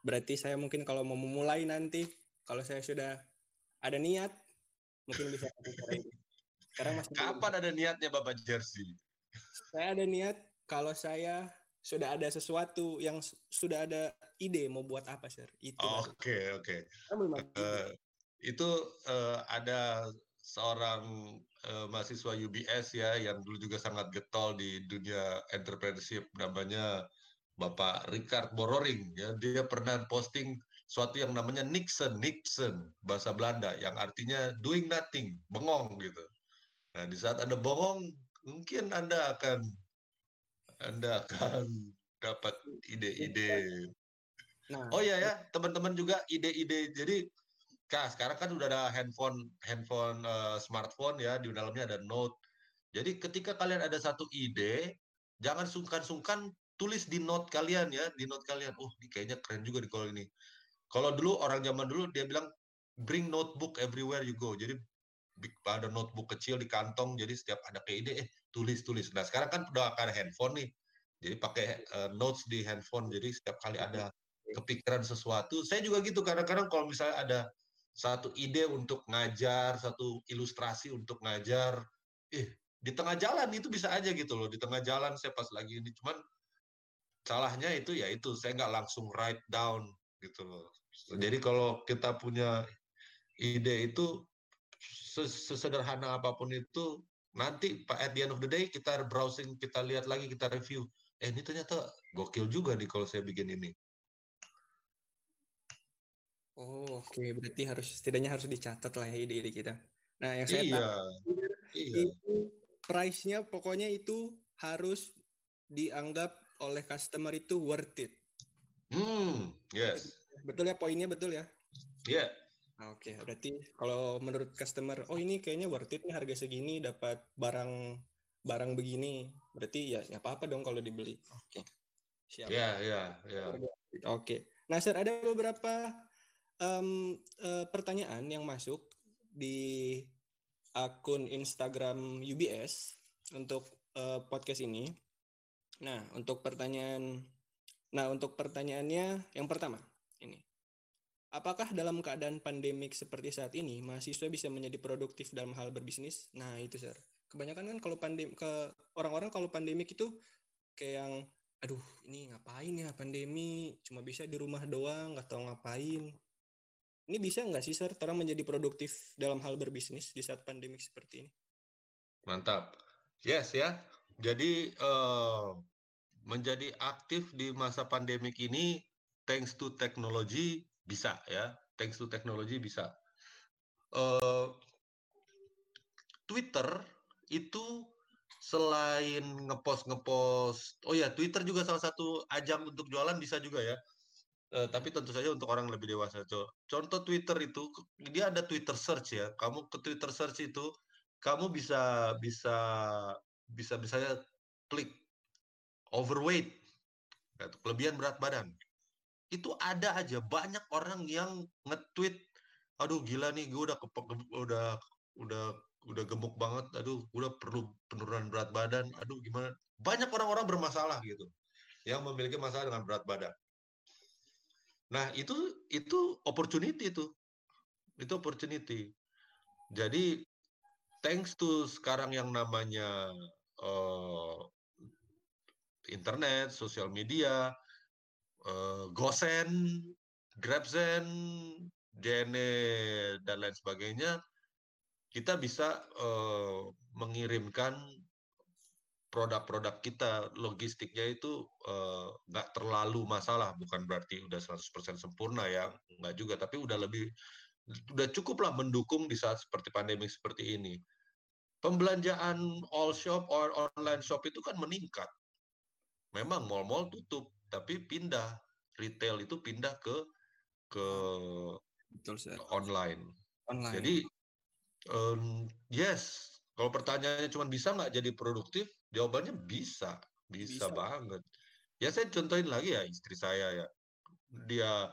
Berarti 0.00 0.38
saya 0.40 0.56
mungkin 0.56 0.86
kalau 0.86 1.04
mau 1.04 1.18
memulai 1.18 1.68
nanti, 1.68 2.08
kalau 2.48 2.64
saya 2.64 2.80
sudah 2.80 3.20
ada 3.84 3.98
niat, 4.00 4.32
mungkin 5.04 5.34
bisa. 5.34 5.48
Sekarang 6.72 6.94
masih 6.96 7.10
belum. 7.12 7.20
Kapan 7.20 7.52
ada 7.58 7.70
niatnya 7.74 8.08
Bapak 8.08 8.38
Jersey? 8.46 8.96
Saya 9.74 9.98
ada 9.98 10.04
niat 10.06 10.36
kalau 10.64 10.94
saya 10.94 11.50
sudah 11.82 12.14
ada 12.14 12.28
sesuatu 12.28 13.00
yang 13.02 13.18
sudah 13.50 13.88
ada 13.88 14.12
ide 14.38 14.70
mau 14.70 14.86
buat 14.86 15.04
apa, 15.10 15.26
Sir. 15.26 15.50
Itu. 15.58 15.82
Oke, 15.82 16.54
oke. 16.54 16.86
Ada 17.10 17.24
ide. 17.26 17.38
Eh, 17.58 17.88
itu 18.46 18.68
eh, 19.10 19.38
ada 19.50 20.12
seorang 20.38 21.34
eh, 21.66 21.86
mahasiswa 21.90 22.32
UBS 22.36 22.86
ya 22.94 23.18
yang 23.18 23.42
dulu 23.42 23.58
juga 23.58 23.80
sangat 23.80 24.12
getol 24.14 24.54
di 24.54 24.84
dunia 24.86 25.42
entrepreneurship 25.50 26.26
namanya 26.38 27.02
Bapak 27.58 28.06
Richard 28.14 28.54
Bororing 28.54 29.14
ya 29.18 29.34
dia 29.42 29.66
pernah 29.66 30.06
posting 30.06 30.54
suatu 30.86 31.18
yang 31.18 31.34
namanya 31.34 31.66
Nixon 31.66 32.22
Nixon 32.22 32.94
bahasa 33.02 33.34
Belanda 33.34 33.74
yang 33.82 33.98
artinya 33.98 34.54
doing 34.62 34.86
nothing 34.86 35.34
bengong 35.50 35.98
gitu. 35.98 36.24
Nah 36.94 37.04
di 37.10 37.16
saat 37.18 37.42
anda 37.42 37.58
bengong 37.58 38.06
mungkin 38.46 38.94
anda 38.94 39.34
akan 39.34 39.66
anda 40.78 41.26
akan 41.26 41.66
dapat 42.24 42.54
ide-ide 42.90 43.90
Nah, 44.68 44.84
Oh 44.92 45.00
iya 45.00 45.16
ya, 45.16 45.32
teman-teman 45.48 45.96
juga 45.96 46.20
ide-ide. 46.28 46.92
Jadi, 46.92 47.24
Kak, 47.88 48.12
sekarang 48.12 48.36
kan 48.36 48.50
udah 48.52 48.68
ada 48.68 48.82
handphone, 48.92 49.48
handphone 49.64 50.20
eh, 50.20 50.60
smartphone 50.60 51.16
ya, 51.16 51.40
di 51.40 51.48
dalamnya 51.48 51.88
ada 51.88 51.98
note. 52.04 52.36
Jadi 52.92 53.16
ketika 53.16 53.56
kalian 53.56 53.80
ada 53.80 53.96
satu 53.96 54.28
ide, 54.28 55.00
jangan 55.40 55.64
sungkan-sungkan 55.64 56.52
tulis 56.76 57.08
di 57.08 57.16
note 57.16 57.48
kalian 57.48 57.88
ya, 57.88 58.12
di 58.12 58.28
note 58.28 58.44
kalian. 58.44 58.76
Oh, 58.76 58.92
ini 59.00 59.08
kayaknya 59.08 59.40
keren 59.40 59.64
juga 59.64 59.80
di 59.80 59.88
kalau 59.88 60.04
ini. 60.12 60.28
Kalau 60.92 61.16
dulu 61.16 61.40
orang 61.40 61.64
zaman 61.64 61.88
dulu 61.88 62.12
dia 62.12 62.28
bilang 62.28 62.48
bring 63.00 63.32
notebook 63.32 63.80
everywhere 63.80 64.20
you 64.20 64.36
go. 64.36 64.52
Jadi 64.52 64.76
ada 65.64 65.88
notebook 65.88 66.32
kecil 66.36 66.60
di 66.60 66.68
kantong. 66.68 67.16
Jadi 67.16 67.32
setiap 67.36 67.60
ada 67.68 67.80
kayak 67.88 67.98
ide, 68.04 68.12
eh 68.24 68.28
tulis 68.52 68.84
tulis. 68.84 69.08
Nah 69.16 69.24
sekarang 69.24 69.48
kan 69.48 69.62
udah 69.72 69.96
ada 69.96 70.12
handphone 70.12 70.60
nih. 70.60 70.68
Jadi 71.24 71.34
pakai 71.40 71.66
eh, 71.88 72.10
notes 72.12 72.44
di 72.48 72.60
handphone. 72.68 73.08
Jadi 73.08 73.32
setiap 73.32 73.56
kali 73.64 73.80
ada 73.80 74.12
kepikiran 74.56 75.04
sesuatu. 75.04 75.60
Saya 75.64 75.84
juga 75.84 76.00
gitu 76.00 76.24
kadang-kadang 76.24 76.72
kalau 76.72 76.88
misalnya 76.88 77.16
ada 77.20 77.38
satu 77.98 78.30
ide 78.38 78.62
untuk 78.70 79.02
ngajar, 79.10 79.74
satu 79.74 80.22
ilustrasi 80.30 80.94
untuk 80.94 81.18
ngajar, 81.18 81.82
eh 82.30 82.54
di 82.78 82.94
tengah 82.94 83.18
jalan 83.18 83.50
itu 83.50 83.66
bisa 83.66 83.90
aja 83.90 84.14
gitu 84.14 84.38
loh. 84.38 84.46
Di 84.46 84.54
tengah 84.54 84.78
jalan 84.78 85.18
saya 85.18 85.34
pas 85.34 85.50
lagi 85.50 85.82
ini 85.82 85.90
cuman 85.98 86.14
salahnya 87.26 87.74
itu 87.74 87.98
ya 87.98 88.06
itu 88.06 88.38
saya 88.38 88.54
nggak 88.54 88.70
langsung 88.70 89.10
write 89.18 89.42
down 89.50 89.82
gitu 90.22 90.46
loh. 90.46 90.70
Jadi 91.10 91.42
kalau 91.42 91.82
kita 91.82 92.14
punya 92.22 92.62
ide 93.34 93.90
itu 93.90 94.22
ses- 94.78 95.50
sesederhana 95.50 96.22
apa 96.22 96.38
pun 96.38 96.54
itu 96.54 97.02
nanti 97.34 97.82
Pak 97.82 97.98
at 97.98 98.10
the 98.14 98.22
end 98.22 98.32
of 98.34 98.38
the 98.38 98.46
day 98.46 98.70
kita 98.70 99.02
browsing, 99.10 99.58
kita 99.58 99.82
lihat 99.82 100.06
lagi, 100.06 100.30
kita 100.30 100.46
review. 100.54 100.86
Eh 101.18 101.34
ini 101.34 101.42
ternyata 101.42 101.90
gokil 102.14 102.46
juga 102.46 102.78
nih 102.78 102.86
kalau 102.86 103.10
saya 103.10 103.26
bikin 103.26 103.58
ini. 103.58 103.74
Oh, 106.58 107.02
oke. 107.02 107.14
Okay. 107.14 107.30
Berarti 107.30 107.62
harus 107.70 107.86
setidaknya 108.02 108.34
harus 108.34 108.50
dicatat 108.50 108.90
lah 108.90 109.06
ya 109.06 109.18
ide-ide 109.22 109.50
kita. 109.54 109.74
Nah, 110.18 110.34
yang 110.34 110.48
saya 110.50 110.62
iya. 110.66 110.74
tahu 110.74 111.38
iya. 111.78 112.02
itu 112.10 112.34
price-nya 112.82 113.38
pokoknya 113.46 113.86
itu 113.86 114.34
harus 114.58 115.14
dianggap 115.70 116.34
oleh 116.58 116.82
customer 116.82 117.30
itu 117.38 117.62
worth 117.62 118.02
it. 118.02 118.12
Hmm, 118.90 119.54
yes. 119.70 120.10
Betul 120.42 120.66
ya 120.66 120.74
poinnya 120.74 121.06
betul 121.06 121.38
ya? 121.38 121.46
Iya. 122.10 122.26
Yeah. 122.26 122.30
Oke, 122.78 123.10
okay, 123.10 123.14
berarti 123.18 123.50
kalau 123.74 124.22
menurut 124.22 124.54
customer, 124.54 125.02
oh 125.10 125.18
ini 125.18 125.42
kayaknya 125.42 125.66
worth 125.66 125.90
it 125.90 126.06
nih 126.06 126.14
harga 126.14 126.46
segini 126.46 126.78
dapat 126.78 127.18
barang 127.34 127.98
barang 128.46 128.72
begini, 128.78 129.26
berarti 129.50 129.98
ya 129.98 130.00
nggak 130.06 130.22
apa-apa 130.22 130.46
dong 130.46 130.62
kalau 130.62 130.78
dibeli. 130.78 131.18
Oke. 131.34 131.58
Okay. 131.58 131.64
Siap. 132.30 132.48
Iya, 132.54 132.68
iya, 132.78 133.02
iya. 133.26 133.44
Oke. 134.06 134.46
Nah, 134.70 134.78
Sir, 134.78 134.94
ada 134.94 135.10
beberapa 135.24 135.90
um, 136.62 137.18
uh, 137.42 137.64
pertanyaan 137.70 138.22
yang 138.26 138.46
masuk 138.46 138.82
di 139.30 139.98
akun 140.74 141.26
Instagram 141.26 142.22
UBS 142.22 142.98
untuk 143.34 143.66
uh, 143.98 144.22
podcast 144.26 144.62
ini. 144.62 144.90
Nah, 145.82 146.02
untuk 146.14 146.42
pertanyaan 146.42 147.22
Nah, 147.96 148.12
untuk 148.12 148.36
pertanyaannya 148.36 149.32
yang 149.32 149.46
pertama 149.48 149.80
ini. 150.20 150.36
Apakah 151.32 151.72
dalam 151.72 152.00
keadaan 152.00 152.40
pandemik 152.40 152.96
seperti 152.96 153.32
saat 153.32 153.52
ini 153.56 153.80
mahasiswa 153.84 154.28
bisa 154.28 154.48
menjadi 154.48 154.76
produktif 154.80 155.32
dalam 155.32 155.56
hal 155.56 155.72
berbisnis? 155.72 156.28
Nah, 156.36 156.56
itu, 156.60 156.80
Sir. 156.80 156.96
Kebanyakan 157.28 157.76
kan 157.76 157.78
kalau 157.80 157.96
pandemi 158.00 158.32
ke 158.32 158.72
orang-orang 158.96 159.28
kalau 159.28 159.52
pandemik 159.52 159.92
itu 159.92 160.08
kayak 160.72 161.04
yang 161.04 161.12
aduh, 161.58 161.84
ini 162.08 162.32
ngapain 162.32 162.70
ya 162.70 162.88
pandemi, 162.96 163.76
cuma 163.84 164.00
bisa 164.00 164.24
di 164.24 164.36
rumah 164.40 164.64
doang, 164.64 165.16
nggak 165.16 165.28
tahu 165.28 165.48
ngapain. 165.48 166.12
Ini 167.08 167.16
bisa 167.16 167.40
nggak 167.40 167.64
sih, 167.64 167.72
Sir, 167.72 167.96
orang 168.04 168.20
menjadi 168.20 168.44
produktif 168.44 169.16
dalam 169.16 169.40
hal 169.40 169.56
berbisnis 169.56 170.12
di 170.12 170.20
saat 170.20 170.44
pandemik 170.44 170.84
seperti 170.84 171.24
ini? 171.24 171.30
Mantap. 172.28 172.76
Yes 173.24 173.56
ya. 173.56 173.72
Jadi 174.20 174.68
uh, 174.76 175.56
menjadi 176.28 176.68
aktif 176.84 177.32
di 177.32 177.48
masa 177.56 177.88
pandemik 177.88 178.36
ini 178.36 178.84
thanks 179.24 179.56
to 179.56 179.72
teknologi 179.80 180.60
bisa 180.84 181.16
ya 181.24 181.56
thanks 181.80 181.96
to 181.96 182.04
teknologi 182.08 182.60
bisa 182.60 182.92
uh, 183.96 184.52
Twitter 186.28 186.84
itu 187.32 187.84
selain 188.40 189.24
ngepost 189.48 189.88
ngepost 189.88 190.84
oh 190.84 190.92
ya 190.92 191.08
Twitter 191.12 191.44
juga 191.48 191.64
salah 191.64 191.80
satu 191.80 192.24
ajang 192.28 192.68
untuk 192.68 192.88
jualan 192.92 193.16
bisa 193.16 193.40
juga 193.40 193.64
ya 193.64 193.76
uh, 194.54 194.68
tapi 194.68 194.88
tentu 194.88 195.12
saja 195.12 195.32
untuk 195.32 195.48
orang 195.52 195.68
lebih 195.68 195.92
dewasa 195.92 196.24
contoh 196.68 197.00
Twitter 197.04 197.36
itu 197.44 197.68
dia 198.12 198.32
ada 198.32 198.44
Twitter 198.44 198.76
search 198.76 199.16
ya. 199.16 199.32
Kamu 199.36 199.68
ke 199.68 199.78
Twitter 199.84 200.08
search 200.12 200.40
itu 200.44 200.72
kamu 201.20 201.50
bisa 201.50 202.14
bisa 202.22 202.56
bisa 203.50 203.74
bisa 203.80 203.96
klik 204.70 204.92
overweight 205.92 206.52
kelebihan 207.64 207.96
berat 207.98 208.16
badan. 208.22 208.48
Itu 209.28 209.52
ada 209.60 209.92
aja 209.96 210.24
banyak 210.24 210.64
orang 210.72 211.04
yang 211.04 211.44
nge-tweet 211.68 212.16
aduh 212.78 213.02
gila 213.02 213.34
nih 213.34 213.50
gue 213.50 213.62
udah 213.68 213.74
kepek 213.74 214.06
udah 214.32 214.78
udah 215.18 215.44
udah 215.90 216.04
gemuk 216.06 216.38
banget 216.38 216.70
aduh 216.78 217.02
udah 217.10 217.34
perlu 217.42 217.66
penurunan 217.90 218.30
berat 218.30 218.50
badan 218.54 218.86
aduh 219.02 219.18
gimana? 219.20 219.52
Banyak 219.78 220.10
orang-orang 220.10 220.46
bermasalah 220.46 221.02
gitu 221.04 221.26
yang 221.86 222.02
memiliki 222.06 222.38
masalah 222.38 222.70
dengan 222.70 222.82
berat 222.86 223.04
badan 223.06 223.34
nah 224.88 225.12
itu 225.12 225.34
itu 225.68 226.16
opportunity 226.24 226.88
itu. 226.92 227.04
Itu 227.98 228.20
opportunity. 228.20 228.88
Jadi 229.74 230.24
thanks 231.04 231.36
to 231.36 231.68
sekarang 231.68 232.14
yang 232.16 232.32
namanya 232.32 233.12
uh, 233.60 234.40
internet 235.88 236.52
sosial 236.52 236.88
media 236.88 237.52
uh, 238.46 238.88
Gosen, 238.94 239.82
Grabzen, 240.38 241.06
Jene 241.98 242.52
dan 243.26 243.42
lain 243.42 243.56
sebagainya, 243.56 244.22
kita 245.10 245.34
bisa 245.34 245.82
uh, 245.98 246.70
mengirimkan 246.94 247.74
produk-produk 249.08 249.80
kita 249.80 250.28
logistiknya 250.36 251.16
itu 251.16 251.48
nggak 252.28 252.48
uh, 252.48 252.52
terlalu 252.54 253.08
masalah. 253.08 253.56
Bukan 253.56 253.88
berarti 253.88 254.20
udah 254.24 254.40
100% 254.40 255.00
sempurna 255.00 255.48
ya 255.48 255.72
nggak 256.00 256.14
juga. 256.16 256.36
Tapi 256.36 256.60
udah 256.60 256.76
lebih 256.76 257.08
udah 257.92 258.08
cukuplah 258.12 258.52
mendukung 258.52 259.08
di 259.08 259.16
saat 259.16 259.40
seperti 259.40 259.72
pandemi 259.72 260.08
seperti 260.08 260.56
ini. 260.56 260.76
Pembelanjaan 261.58 262.62
all 262.70 262.94
shop 262.94 263.26
or 263.32 263.50
online 263.50 264.04
shop 264.04 264.22
itu 264.28 264.38
kan 264.44 264.54
meningkat. 264.60 265.08
Memang 266.14 266.46
mall-mall 266.46 266.88
tutup 266.88 267.32
tapi 267.50 267.82
pindah. 267.82 268.38
Retail 268.78 269.26
itu 269.26 269.42
pindah 269.42 269.74
ke 269.82 269.96
ke 270.70 270.88
Betul, 271.88 272.20
online. 272.52 273.02
online. 273.50 273.74
Jadi 273.74 273.94
um, 274.92 275.50
yes, 275.72 276.37
kalau 276.58 276.74
pertanyaannya 276.74 277.30
cuma 277.30 277.46
bisa 277.46 277.70
nggak 277.70 277.94
jadi 277.94 278.10
produktif, 278.18 278.66
jawabannya 278.90 279.30
bisa, 279.46 279.94
bisa, 280.26 280.66
bisa, 280.66 280.74
banget. 280.74 281.22
Ya 281.78 281.94
saya 281.94 282.10
contohin 282.10 282.50
lagi 282.50 282.74
ya 282.74 282.82
istri 282.82 283.14
saya 283.14 283.62
ya, 283.62 283.66
dia 284.50 284.90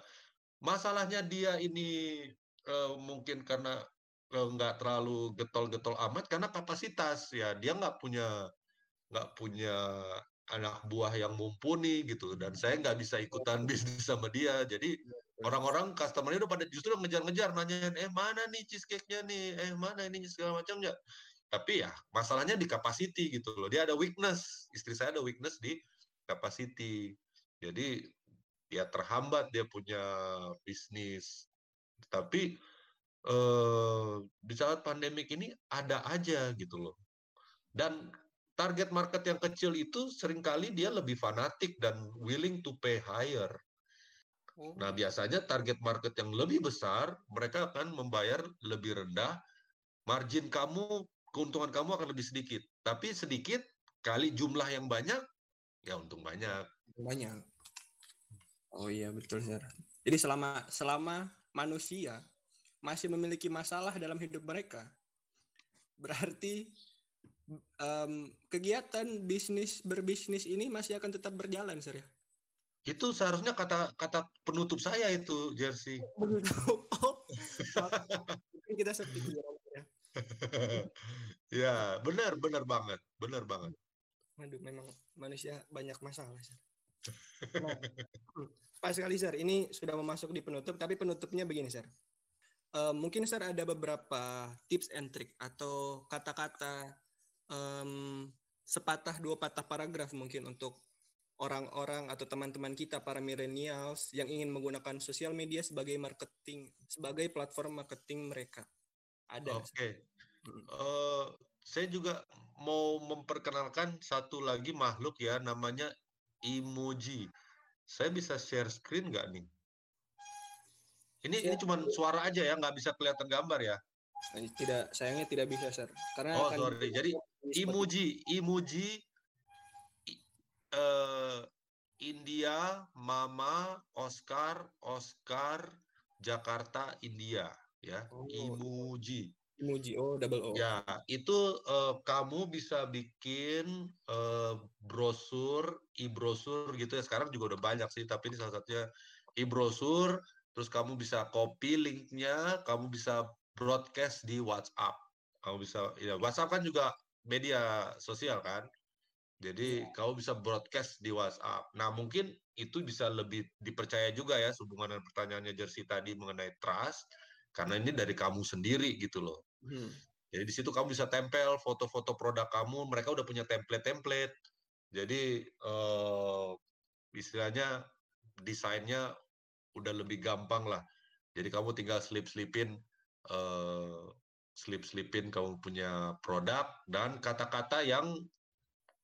masalahnya 0.61 1.25
dia 1.25 1.57
ini 1.57 2.21
uh, 2.69 2.93
mungkin 3.01 3.41
karena 3.41 3.81
uh, 4.37 4.47
nggak 4.53 4.77
terlalu 4.77 5.33
getol-getol 5.33 5.97
amat 6.05 6.29
karena 6.29 6.53
kapasitas 6.53 7.33
ya. 7.33 7.57
Dia 7.57 7.73
nggak 7.73 7.97
punya 7.97 8.45
nggak 9.09 9.33
punya 9.33 10.05
anak 10.53 10.85
buah 10.85 11.17
yang 11.17 11.33
mumpuni 11.33 12.05
gitu. 12.05 12.37
Dan 12.37 12.53
saya 12.53 12.77
nggak 12.77 13.01
bisa 13.01 13.17
ikutan 13.17 13.65
bisnis 13.65 14.05
sama 14.05 14.29
dia. 14.29 14.69
Jadi 14.69 15.01
orang-orang 15.41 15.97
customernya 15.97 16.45
udah 16.45 16.61
pada 16.61 16.69
justru 16.69 16.93
ngejar-ngejar 16.93 17.57
nanyain 17.57 17.97
eh 17.97 18.11
mana 18.13 18.45
nih 18.53 18.61
cheesecake-nya 18.69 19.25
nih? 19.25 19.57
Eh 19.65 19.73
mana 19.73 20.05
ini 20.05 20.29
segala 20.29 20.61
macamnya 20.61 20.93
tapi 21.49 21.85
ya 21.85 21.91
masalahnya 22.11 22.57
di 22.57 22.65
capacity 22.65 23.31
gitu 23.31 23.53
loh 23.55 23.69
dia 23.69 23.85
ada 23.87 23.95
weakness 23.95 24.67
istri 24.75 24.97
saya 24.97 25.15
ada 25.15 25.23
weakness 25.23 25.61
di 25.61 25.77
capacity 26.25 27.13
jadi 27.61 28.01
ya 28.73 28.89
terhambat 28.89 29.53
dia 29.53 29.63
punya 29.69 30.01
bisnis 30.65 31.47
tapi 32.09 32.57
eh, 33.29 34.13
di 34.41 34.55
saat 34.57 34.81
pandemik 34.81 35.29
ini 35.31 35.53
ada 35.69 36.01
aja 36.09 36.51
gitu 36.57 36.81
loh 36.81 36.97
dan 37.75 38.09
target 38.55 38.89
market 38.89 39.23
yang 39.27 39.39
kecil 39.39 39.75
itu 39.75 40.07
sering 40.07 40.39
kali 40.39 40.71
dia 40.71 40.87
lebih 40.87 41.19
fanatik 41.19 41.75
dan 41.83 41.99
willing 42.15 42.63
to 42.63 42.71
pay 42.79 43.03
higher. 43.03 43.51
Oh. 44.55 44.71
Nah, 44.79 44.95
biasanya 44.95 45.43
target 45.43 45.83
market 45.83 46.15
yang 46.15 46.31
lebih 46.31 46.63
besar, 46.63 47.19
mereka 47.27 47.67
akan 47.69 47.91
membayar 47.91 48.39
lebih 48.63 49.03
rendah. 49.03 49.35
Margin 50.07 50.47
kamu, 50.47 51.03
keuntungan 51.35 51.67
kamu 51.67 51.99
akan 51.99 52.07
lebih 52.15 52.23
sedikit. 52.23 52.63
Tapi 52.79 53.11
sedikit 53.11 53.59
kali 53.99 54.31
jumlah 54.31 54.71
yang 54.71 54.87
banyak, 54.87 55.19
ya 55.83 55.99
untung 55.99 56.23
banyak. 56.23 56.63
Banyak. 56.95 57.43
Oh 58.71 58.87
iya, 58.87 59.11
betul, 59.11 59.43
Sir. 59.43 59.59
Jadi 60.07 60.15
selama 60.15 60.63
selama 60.71 61.27
manusia 61.51 62.23
masih 62.79 63.11
memiliki 63.11 63.51
masalah 63.51 63.91
dalam 63.99 64.15
hidup 64.15 64.47
mereka, 64.47 64.87
berarti 65.99 66.71
um, 67.81 68.31
kegiatan 68.47 69.05
bisnis 69.25 69.81
berbisnis 69.81 70.45
ini 70.45 70.69
masih 70.69 70.95
akan 71.01 71.11
tetap 71.17 71.33
berjalan, 71.33 71.81
sir 71.81 71.99
ya? 71.99 72.05
Itu 72.85 73.09
seharusnya 73.09 73.57
kata 73.57 73.97
kata 73.97 74.29
penutup 74.45 74.77
saya 74.77 75.09
itu, 75.09 75.51
Jersey. 75.57 75.99
Oh, 77.75 78.71
kita 78.77 78.93
seperti 78.95 79.35
ya. 81.63 81.99
benar, 82.01 82.37
benar 82.39 82.63
banget, 82.63 82.99
benar 83.19 83.43
banget. 83.43 83.73
Aduh, 84.39 84.59
memang 84.59 84.87
manusia 85.15 85.63
banyak 85.71 85.95
masalah, 86.03 86.39
sir. 86.43 86.57
Nah, 87.61 87.77
pas 88.83 88.91
sekali, 88.91 89.15
sir. 89.15 89.35
Ini 89.37 89.71
sudah 89.71 89.95
memasuk 89.95 90.31
di 90.35 90.43
penutup, 90.43 90.75
tapi 90.75 90.99
penutupnya 90.99 91.47
begini, 91.47 91.71
sir. 91.71 91.87
Uh, 92.75 92.91
mungkin, 92.91 93.23
sir, 93.23 93.39
ada 93.39 93.63
beberapa 93.63 94.51
tips 94.67 94.91
and 94.91 95.15
trick 95.15 95.31
atau 95.39 96.03
kata-kata 96.11 96.91
um, 97.47 98.27
sepatah 98.65 99.21
dua 99.21 99.37
patah 99.37 99.63
paragraf 99.63 100.11
mungkin 100.11 100.49
untuk 100.49 100.81
orang-orang 101.37 102.07
atau 102.07 102.25
teman-teman 102.25 102.73
kita 102.73 103.03
para 103.03 103.19
millennials 103.19 104.09
yang 104.15 104.25
ingin 104.25 104.49
menggunakan 104.49 104.97
sosial 105.03 105.35
media 105.35 105.61
sebagai 105.61 105.99
marketing 105.99 106.71
sebagai 106.87 107.27
platform 107.29 107.83
marketing 107.83 108.31
mereka 108.31 108.63
ada 109.31 109.57
oke 109.57 109.65
okay. 109.73 109.97
uh, 110.73 111.33
saya 111.65 111.89
juga 111.89 112.21
mau 112.61 113.01
memperkenalkan 113.03 113.97
satu 113.99 114.39
lagi 114.39 114.71
makhluk 114.71 115.17
ya 115.19 115.41
namanya 115.41 115.89
emoji 116.45 117.27
saya 117.85 118.09
bisa 118.09 118.37
share 118.37 118.69
screen 118.69 119.09
nggak 119.13 119.29
nih 119.33 119.45
Ini 121.25 121.41
ini 121.41 121.55
cuma 121.57 121.81
suara 121.89 122.29
aja 122.29 122.45
ya, 122.45 122.53
nggak 122.53 122.77
bisa 122.77 122.93
kelihatan 122.93 123.25
gambar 123.25 123.57
ya. 123.57 123.77
Tidak, 124.37 124.93
sayangnya 124.93 125.25
tidak 125.25 125.49
bisa, 125.49 125.73
Sir. 125.73 125.89
Karena 126.13 126.37
oh, 126.37 126.53
sorry. 126.53 126.93
Jadi 126.93 127.17
emoji, 127.65 128.21
emoji 128.29 129.01
uh, 130.69 131.41
India, 131.97 132.85
Mama, 132.93 133.81
Oscar, 133.97 134.69
Oscar, 134.85 135.65
Jakarta, 136.21 136.93
India, 137.01 137.49
ya, 137.85 138.01
oh. 138.09 138.25
emoji. 138.27 139.29
Emoji, 139.55 139.95
oh 139.95 140.19
double 140.19 140.43
O. 140.43 140.51
Ya, 140.51 140.83
itu 141.07 141.55
uh, 141.63 142.03
kamu 142.03 142.51
bisa 142.51 142.91
bikin 142.91 143.87
uh, 144.11 144.59
brosur, 144.83 145.79
e-brosur 145.95 146.75
gitu 146.75 146.99
ya. 146.99 147.03
Sekarang 147.05 147.31
juga 147.31 147.55
udah 147.55 147.61
banyak 147.63 147.87
sih, 147.87 148.03
tapi 148.03 148.33
ini 148.33 148.35
salah 148.35 148.59
satunya 148.59 148.83
e-brosur. 149.39 150.19
Terus 150.51 150.67
kamu 150.67 150.99
bisa 150.99 151.31
copy 151.31 151.79
linknya, 151.79 152.63
kamu 152.67 152.91
bisa 152.91 153.31
broadcast 153.55 154.27
di 154.27 154.43
WhatsApp. 154.43 154.95
Kamu 155.39 155.63
bisa, 155.63 155.95
ya 156.03 156.19
WhatsApp 156.19 156.51
kan 156.51 156.61
juga 156.63 156.91
media 157.23 157.95
sosial 157.95 158.43
kan. 158.43 158.67
Jadi 159.39 159.83
ya. 159.83 159.91
kamu 159.95 160.19
bisa 160.19 160.35
broadcast 160.35 160.99
di 160.99 161.15
WhatsApp. 161.15 161.71
Nah 161.75 161.91
mungkin 161.95 162.31
itu 162.55 162.79
bisa 162.83 163.11
lebih 163.11 163.43
dipercaya 163.59 164.11
juga 164.15 164.39
ya 164.39 164.55
hubungan 164.63 164.95
dengan 164.95 165.03
pertanyaannya 165.03 165.53
Jersey 165.59 165.83
tadi 165.83 166.15
mengenai 166.15 166.55
trust 166.63 167.03
karena 167.55 167.79
ini 167.79 167.95
dari 167.95 168.11
kamu 168.11 168.43
sendiri 168.43 168.99
gitu 168.99 169.23
loh. 169.23 169.47
Hmm. 169.63 169.87
Jadi 170.29 170.43
di 170.43 170.53
situ 170.53 170.69
kamu 170.69 170.91
bisa 170.91 171.07
tempel 171.07 171.55
foto-foto 171.63 172.19
produk 172.19 172.51
kamu. 172.51 172.91
Mereka 172.91 173.15
udah 173.15 173.23
punya 173.23 173.47
template-template. 173.47 174.35
Jadi 174.91 175.47
uh, 175.63 176.51
istilahnya 177.15 177.87
desainnya 178.43 179.15
udah 179.79 179.95
lebih 179.95 180.19
gampang 180.19 180.67
lah. 180.67 180.83
Jadi 181.31 181.47
kamu 181.47 181.71
tinggal 181.71 182.03
slip-slipin 182.03 182.75
uh, 183.31 184.11
slip-slipin 184.55 185.31
kamu 185.31 185.59
punya 185.59 186.15
produk 186.23 186.67
dan 186.87 187.19
kata-kata 187.19 187.83
yang 187.83 188.23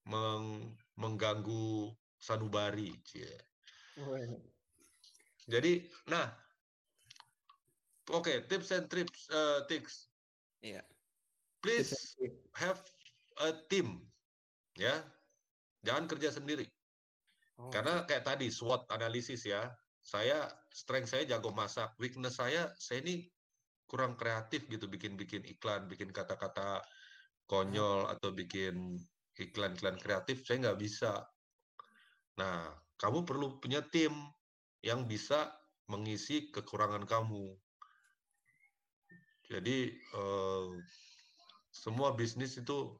meng, 0.08 0.76
mengganggu 0.96 1.92
sanubari. 2.20 2.96
Oh, 4.00 4.16
iya. 4.16 4.40
Jadi, 5.52 5.84
nah, 6.08 6.32
okay, 8.12 8.44
tips 8.48 8.72
and 8.76 8.86
trips, 8.92 9.28
uh, 9.32 9.64
tips. 9.72 10.12
Iya. 10.62 10.82
Yeah. 10.82 10.86
Please 11.62 11.94
have 12.58 12.82
a 13.38 13.54
team, 13.70 14.02
ya. 14.74 15.06
Jangan 15.86 16.10
kerja 16.10 16.34
sendiri. 16.34 16.66
Oh, 17.62 17.70
Karena 17.70 18.02
kayak 18.10 18.26
tadi 18.26 18.50
SWOT 18.50 18.90
analisis 18.90 19.46
ya. 19.46 19.70
Saya 20.02 20.50
strength 20.74 21.14
saya 21.14 21.30
jago 21.30 21.54
masak, 21.54 21.94
weakness 22.02 22.42
saya 22.42 22.74
saya 22.82 23.06
ini 23.06 23.30
kurang 23.86 24.18
kreatif 24.18 24.66
gitu 24.66 24.90
bikin-bikin 24.90 25.46
iklan, 25.46 25.86
bikin 25.86 26.10
kata-kata 26.10 26.82
konyol 27.46 28.10
atau 28.10 28.34
bikin 28.34 28.98
iklan-iklan 29.38 30.02
kreatif 30.02 30.42
saya 30.48 30.66
nggak 30.66 30.82
bisa. 30.82 31.22
Nah, 32.42 32.72
kamu 32.98 33.28
perlu 33.28 33.62
punya 33.62 33.86
tim 33.94 34.14
yang 34.82 35.06
bisa 35.06 35.54
mengisi 35.92 36.50
kekurangan 36.50 37.06
kamu. 37.06 37.54
Jadi 39.52 39.92
eh, 39.92 40.70
semua 41.76 42.16
bisnis 42.16 42.56
itu 42.56 42.96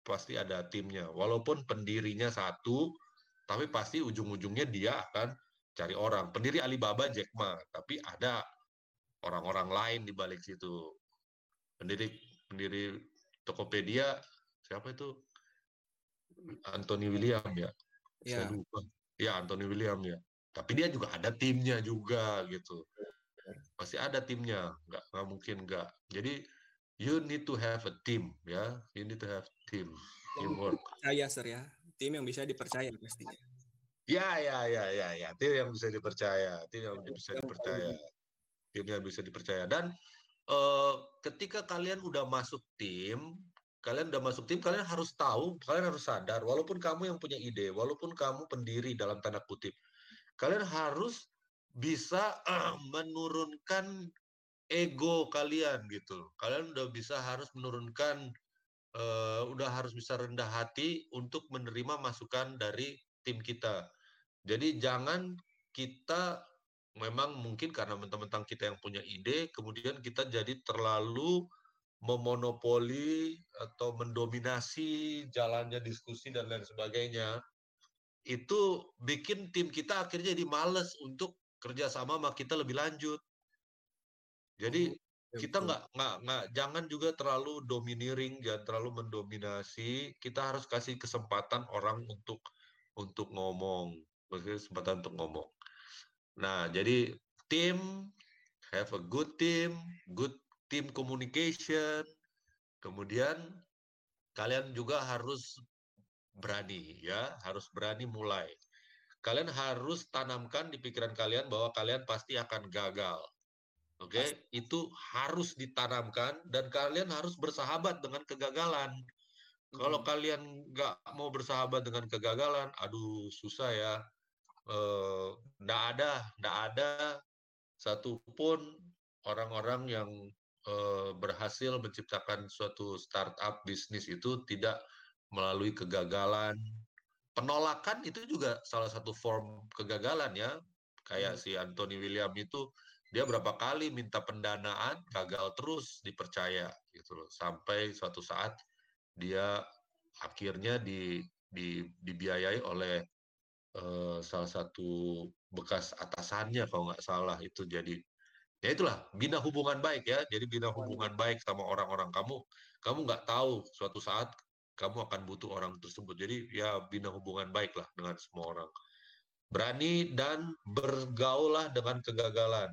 pasti 0.00 0.40
ada 0.40 0.64
timnya. 0.72 1.08
Walaupun 1.12 1.68
pendirinya 1.68 2.32
satu, 2.32 2.92
tapi 3.44 3.68
pasti 3.68 4.00
ujung-ujungnya 4.00 4.64
dia 4.64 5.04
akan 5.08 5.36
cari 5.76 5.92
orang. 5.92 6.32
Pendiri 6.32 6.64
Alibaba 6.64 7.12
Jack 7.12 7.28
Ma, 7.36 7.52
tapi 7.68 8.00
ada 8.00 8.40
orang-orang 9.24 9.68
lain 9.68 10.00
di 10.08 10.12
balik 10.16 10.40
situ. 10.40 10.92
Pendiri 11.76 12.08
pendiri 12.48 12.96
Tokopedia 13.44 14.16
siapa 14.64 14.92
itu? 14.92 15.12
Anthony 16.72 17.12
William 17.12 17.44
ya. 17.52 17.68
ya. 18.24 18.40
Saya 18.40 18.52
lupa. 18.52 18.80
Ya 19.20 19.36
Anthony 19.40 19.64
William 19.68 20.00
ya. 20.04 20.16
Tapi 20.54 20.70
dia 20.78 20.86
juga 20.88 21.10
ada 21.10 21.34
timnya 21.34 21.82
juga 21.82 22.46
gitu. 22.46 22.86
Pasti 23.74 23.96
ada 24.00 24.22
timnya, 24.24 24.72
nggak 24.88 25.04
nggak 25.12 25.26
mungkin 25.26 25.56
nggak. 25.68 25.88
Jadi 26.12 26.44
you 27.00 27.20
need 27.24 27.44
to 27.44 27.58
have 27.58 27.82
a 27.84 27.94
team 28.06 28.32
ya. 28.46 28.78
You 28.94 29.04
need 29.04 29.20
to 29.20 29.28
have 29.28 29.46
team, 29.68 29.90
teamwork. 30.38 30.78
Saya 31.02 31.26
sir 31.28 31.46
ya, 31.52 31.62
tim 31.98 32.16
yang 32.16 32.24
bisa 32.24 32.46
dipercaya 32.46 32.90
pastinya. 32.94 33.38
Ya 34.04 34.36
ya 34.36 34.68
ya 34.68 34.84
ya 34.92 35.08
ya, 35.16 35.28
tim 35.40 35.52
yang 35.56 35.72
bisa 35.72 35.88
dipercaya, 35.88 36.60
tim 36.68 36.84
yang 36.84 37.00
bisa 37.00 37.32
dipercaya, 37.32 37.88
tim 38.76 38.84
yang 38.84 39.00
bisa 39.00 39.20
dipercaya. 39.24 39.64
Dan 39.64 39.96
uh, 40.52 40.94
ketika 41.24 41.64
kalian 41.64 42.04
udah 42.04 42.28
masuk 42.28 42.60
tim, 42.76 43.32
kalian 43.80 44.12
udah 44.12 44.20
masuk 44.20 44.44
tim, 44.44 44.60
kalian 44.60 44.84
harus 44.84 45.16
tahu, 45.16 45.56
kalian 45.64 45.88
harus 45.88 46.04
sadar, 46.04 46.44
walaupun 46.44 46.76
kamu 46.76 47.12
yang 47.12 47.18
punya 47.20 47.40
ide, 47.40 47.72
walaupun 47.72 48.12
kamu 48.12 48.44
pendiri 48.48 48.92
dalam 48.92 49.24
tanda 49.24 49.40
kutip, 49.48 49.72
kalian 50.36 50.64
harus 50.64 51.32
bisa 51.74 52.38
uh, 52.46 52.78
menurunkan 52.94 54.08
ego 54.70 55.28
kalian 55.28 55.84
gitu. 55.90 56.30
Kalian 56.38 56.72
udah 56.72 56.88
bisa 56.94 57.18
harus 57.18 57.50
menurunkan, 57.52 58.30
uh, 58.96 59.42
udah 59.50 59.68
harus 59.68 59.92
bisa 59.92 60.16
rendah 60.16 60.46
hati 60.46 61.04
untuk 61.10 61.44
menerima 61.50 61.98
masukan 62.00 62.56
dari 62.56 62.96
tim 63.26 63.42
kita. 63.42 63.90
Jadi 64.46 64.78
jangan 64.78 65.34
kita 65.74 66.40
memang 66.94 67.34
mungkin 67.42 67.74
karena 67.74 67.98
mentang-mentang 67.98 68.46
kita 68.46 68.70
yang 68.70 68.78
punya 68.78 69.02
ide, 69.02 69.50
kemudian 69.50 69.98
kita 69.98 70.30
jadi 70.30 70.62
terlalu 70.62 71.42
memonopoli 72.04 73.40
atau 73.58 73.96
mendominasi 73.96 75.24
jalannya 75.32 75.80
diskusi 75.80 76.30
dan 76.30 76.46
lain 76.46 76.62
sebagainya, 76.62 77.40
itu 78.28 78.84
bikin 79.02 79.50
tim 79.50 79.72
kita 79.72 80.04
akhirnya 80.06 80.36
jadi 80.36 80.44
males 80.46 80.92
untuk 81.02 81.34
kerjasama 81.64 82.20
sama 82.20 82.30
kita 82.36 82.60
lebih 82.60 82.76
lanjut. 82.76 83.16
Jadi 84.60 84.92
oh, 84.92 85.40
kita 85.40 85.64
nggak 85.64 85.82
nggak 85.96 86.14
nggak 86.28 86.44
jangan 86.52 86.84
juga 86.92 87.16
terlalu 87.16 87.64
domineering, 87.64 88.44
jangan 88.44 88.68
terlalu 88.68 89.00
mendominasi. 89.00 90.12
Kita 90.20 90.52
harus 90.52 90.68
kasih 90.68 91.00
kesempatan 91.00 91.64
orang 91.72 92.04
untuk 92.04 92.44
untuk 93.00 93.32
ngomong, 93.32 93.96
kesempatan 94.28 95.00
untuk 95.00 95.16
ngomong. 95.16 95.48
Nah, 96.36 96.68
jadi 96.68 97.16
tim 97.48 97.80
have 98.70 98.92
a 98.92 99.02
good 99.08 99.40
team, 99.40 99.74
good 100.12 100.34
tim 100.68 100.90
communication, 100.92 102.04
kemudian 102.84 103.38
kalian 104.34 104.74
juga 104.74 104.98
harus 105.02 105.56
berani 106.34 106.98
ya, 107.02 107.38
harus 107.46 107.70
berani 107.70 108.06
mulai. 108.06 108.50
Kalian 109.24 109.48
harus 109.48 110.04
tanamkan 110.12 110.68
di 110.68 110.76
pikiran 110.76 111.16
kalian 111.16 111.48
bahwa 111.48 111.72
kalian 111.72 112.04
pasti 112.04 112.36
akan 112.36 112.68
gagal. 112.68 113.16
Oke, 114.02 114.20
okay? 114.20 114.28
itu 114.52 114.90
harus 115.16 115.56
ditanamkan 115.56 116.36
dan 116.50 116.68
kalian 116.68 117.08
harus 117.08 117.38
bersahabat 117.40 118.04
dengan 118.04 118.20
kegagalan. 118.28 118.92
Hmm. 119.72 119.78
Kalau 119.80 120.04
kalian 120.04 120.42
nggak 120.76 120.94
mau 121.16 121.32
bersahabat 121.32 121.88
dengan 121.88 122.04
kegagalan, 122.04 122.68
aduh 122.84 123.32
susah 123.32 123.70
ya. 123.72 123.94
Nggak 125.64 125.82
uh, 125.82 125.90
ada, 125.96 126.12
nggak 126.36 126.56
ada 126.72 126.92
satupun 127.80 128.60
orang-orang 129.24 129.82
yang 129.88 130.10
Eh, 130.64 131.12
berhasil 131.20 131.76
menciptakan 131.76 132.48
suatu 132.48 132.96
startup 132.96 133.60
bisnis 133.68 134.08
itu 134.08 134.40
tidak 134.48 134.80
melalui 135.28 135.76
kegagalan. 135.76 136.56
Penolakan 137.34 138.06
itu 138.06 138.22
juga 138.30 138.62
salah 138.62 138.86
satu 138.86 139.10
form 139.10 139.66
kegagalan 139.74 140.32
ya. 140.38 140.50
Kayak 141.04 141.36
hmm. 141.36 141.40
si 141.42 141.50
Anthony 141.58 141.98
William 142.00 142.30
itu 142.38 142.70
dia 143.10 143.22
berapa 143.26 143.54
kali 143.54 143.90
minta 143.94 144.22
pendanaan 144.22 145.02
gagal 145.10 145.54
terus 145.58 145.86
dipercaya 146.06 146.70
gitu 146.94 147.18
loh. 147.18 147.28
Sampai 147.30 147.90
suatu 147.90 148.22
saat 148.22 148.54
dia 149.14 149.62
akhirnya 150.22 150.78
di, 150.78 151.22
di 151.50 151.82
dibiayai 151.82 152.62
oleh 152.62 153.02
uh, 153.78 154.18
salah 154.22 154.50
satu 154.50 155.26
bekas 155.50 155.94
atasannya 155.98 156.66
kalau 156.70 156.90
nggak 156.90 157.02
salah 157.02 157.38
itu 157.42 157.66
jadi 157.66 157.98
ya 158.62 158.72
itulah 158.74 158.96
bina 159.14 159.38
hubungan 159.42 159.78
baik 159.82 160.06
ya 160.06 160.22
jadi 160.30 160.46
bina 160.48 160.70
hubungan 160.72 161.14
baik 161.14 161.42
sama 161.42 161.62
orang-orang 161.62 162.10
kamu 162.10 162.42
kamu 162.82 162.98
nggak 163.06 163.24
tahu 163.28 163.62
suatu 163.74 164.00
saat 164.00 164.30
kamu 164.74 165.06
akan 165.06 165.20
butuh 165.26 165.50
orang 165.54 165.78
tersebut 165.78 166.14
jadi 166.18 166.36
ya 166.50 166.68
bina 166.90 167.10
hubungan 167.10 167.50
baik 167.54 167.74
lah 167.78 167.86
dengan 167.94 168.14
semua 168.18 168.54
orang 168.54 168.70
berani 169.50 170.10
dan 170.14 170.54
bergaullah 170.66 171.70
dengan 171.70 172.02
kegagalan 172.02 172.70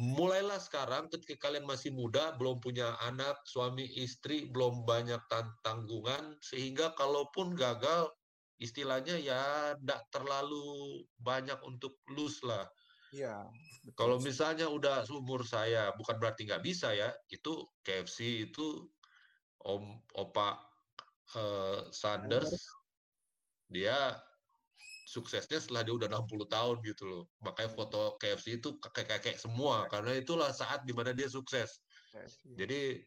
mulailah 0.00 0.56
sekarang 0.56 1.12
ketika 1.12 1.48
kalian 1.48 1.68
masih 1.68 1.92
muda 1.92 2.32
belum 2.40 2.64
punya 2.64 2.96
anak 3.04 3.36
suami 3.44 3.84
istri 4.00 4.48
belum 4.48 4.88
banyak 4.88 5.20
tanggungan 5.60 6.40
sehingga 6.40 6.96
kalaupun 6.96 7.52
gagal 7.52 8.08
istilahnya 8.56 9.20
ya 9.20 9.76
tidak 9.76 10.08
terlalu 10.08 11.04
banyak 11.20 11.60
untuk 11.60 12.00
lose 12.08 12.40
lah 12.40 12.64
Iya. 13.12 13.44
Kalau 13.92 14.16
misalnya 14.16 14.72
udah 14.72 15.04
seumur 15.04 15.44
saya, 15.44 15.92
bukan 16.00 16.16
berarti 16.16 16.48
nggak 16.48 16.64
bisa 16.64 16.96
ya. 16.96 17.12
Itu 17.28 17.68
KFC 17.84 18.48
itu 18.48 18.88
Om 19.62 19.84
Opa 20.18 20.58
uh, 21.38 21.86
Sanders, 21.94 22.52
dia 23.70 24.18
suksesnya 25.12 25.60
setelah 25.60 25.84
dia 25.84 25.94
udah 25.94 26.08
60 26.08 26.48
tahun 26.48 26.76
gitu 26.88 27.04
loh. 27.04 27.24
Makanya 27.44 27.70
foto 27.72 28.16
KFC 28.16 28.62
itu 28.62 28.80
kakek-kakek 28.80 29.36
semua 29.36 29.84
karena 29.92 30.16
itulah 30.16 30.48
saat 30.48 30.88
di 30.88 30.96
mana 30.96 31.12
dia 31.12 31.28
sukses. 31.28 31.84
Jadi 32.56 33.04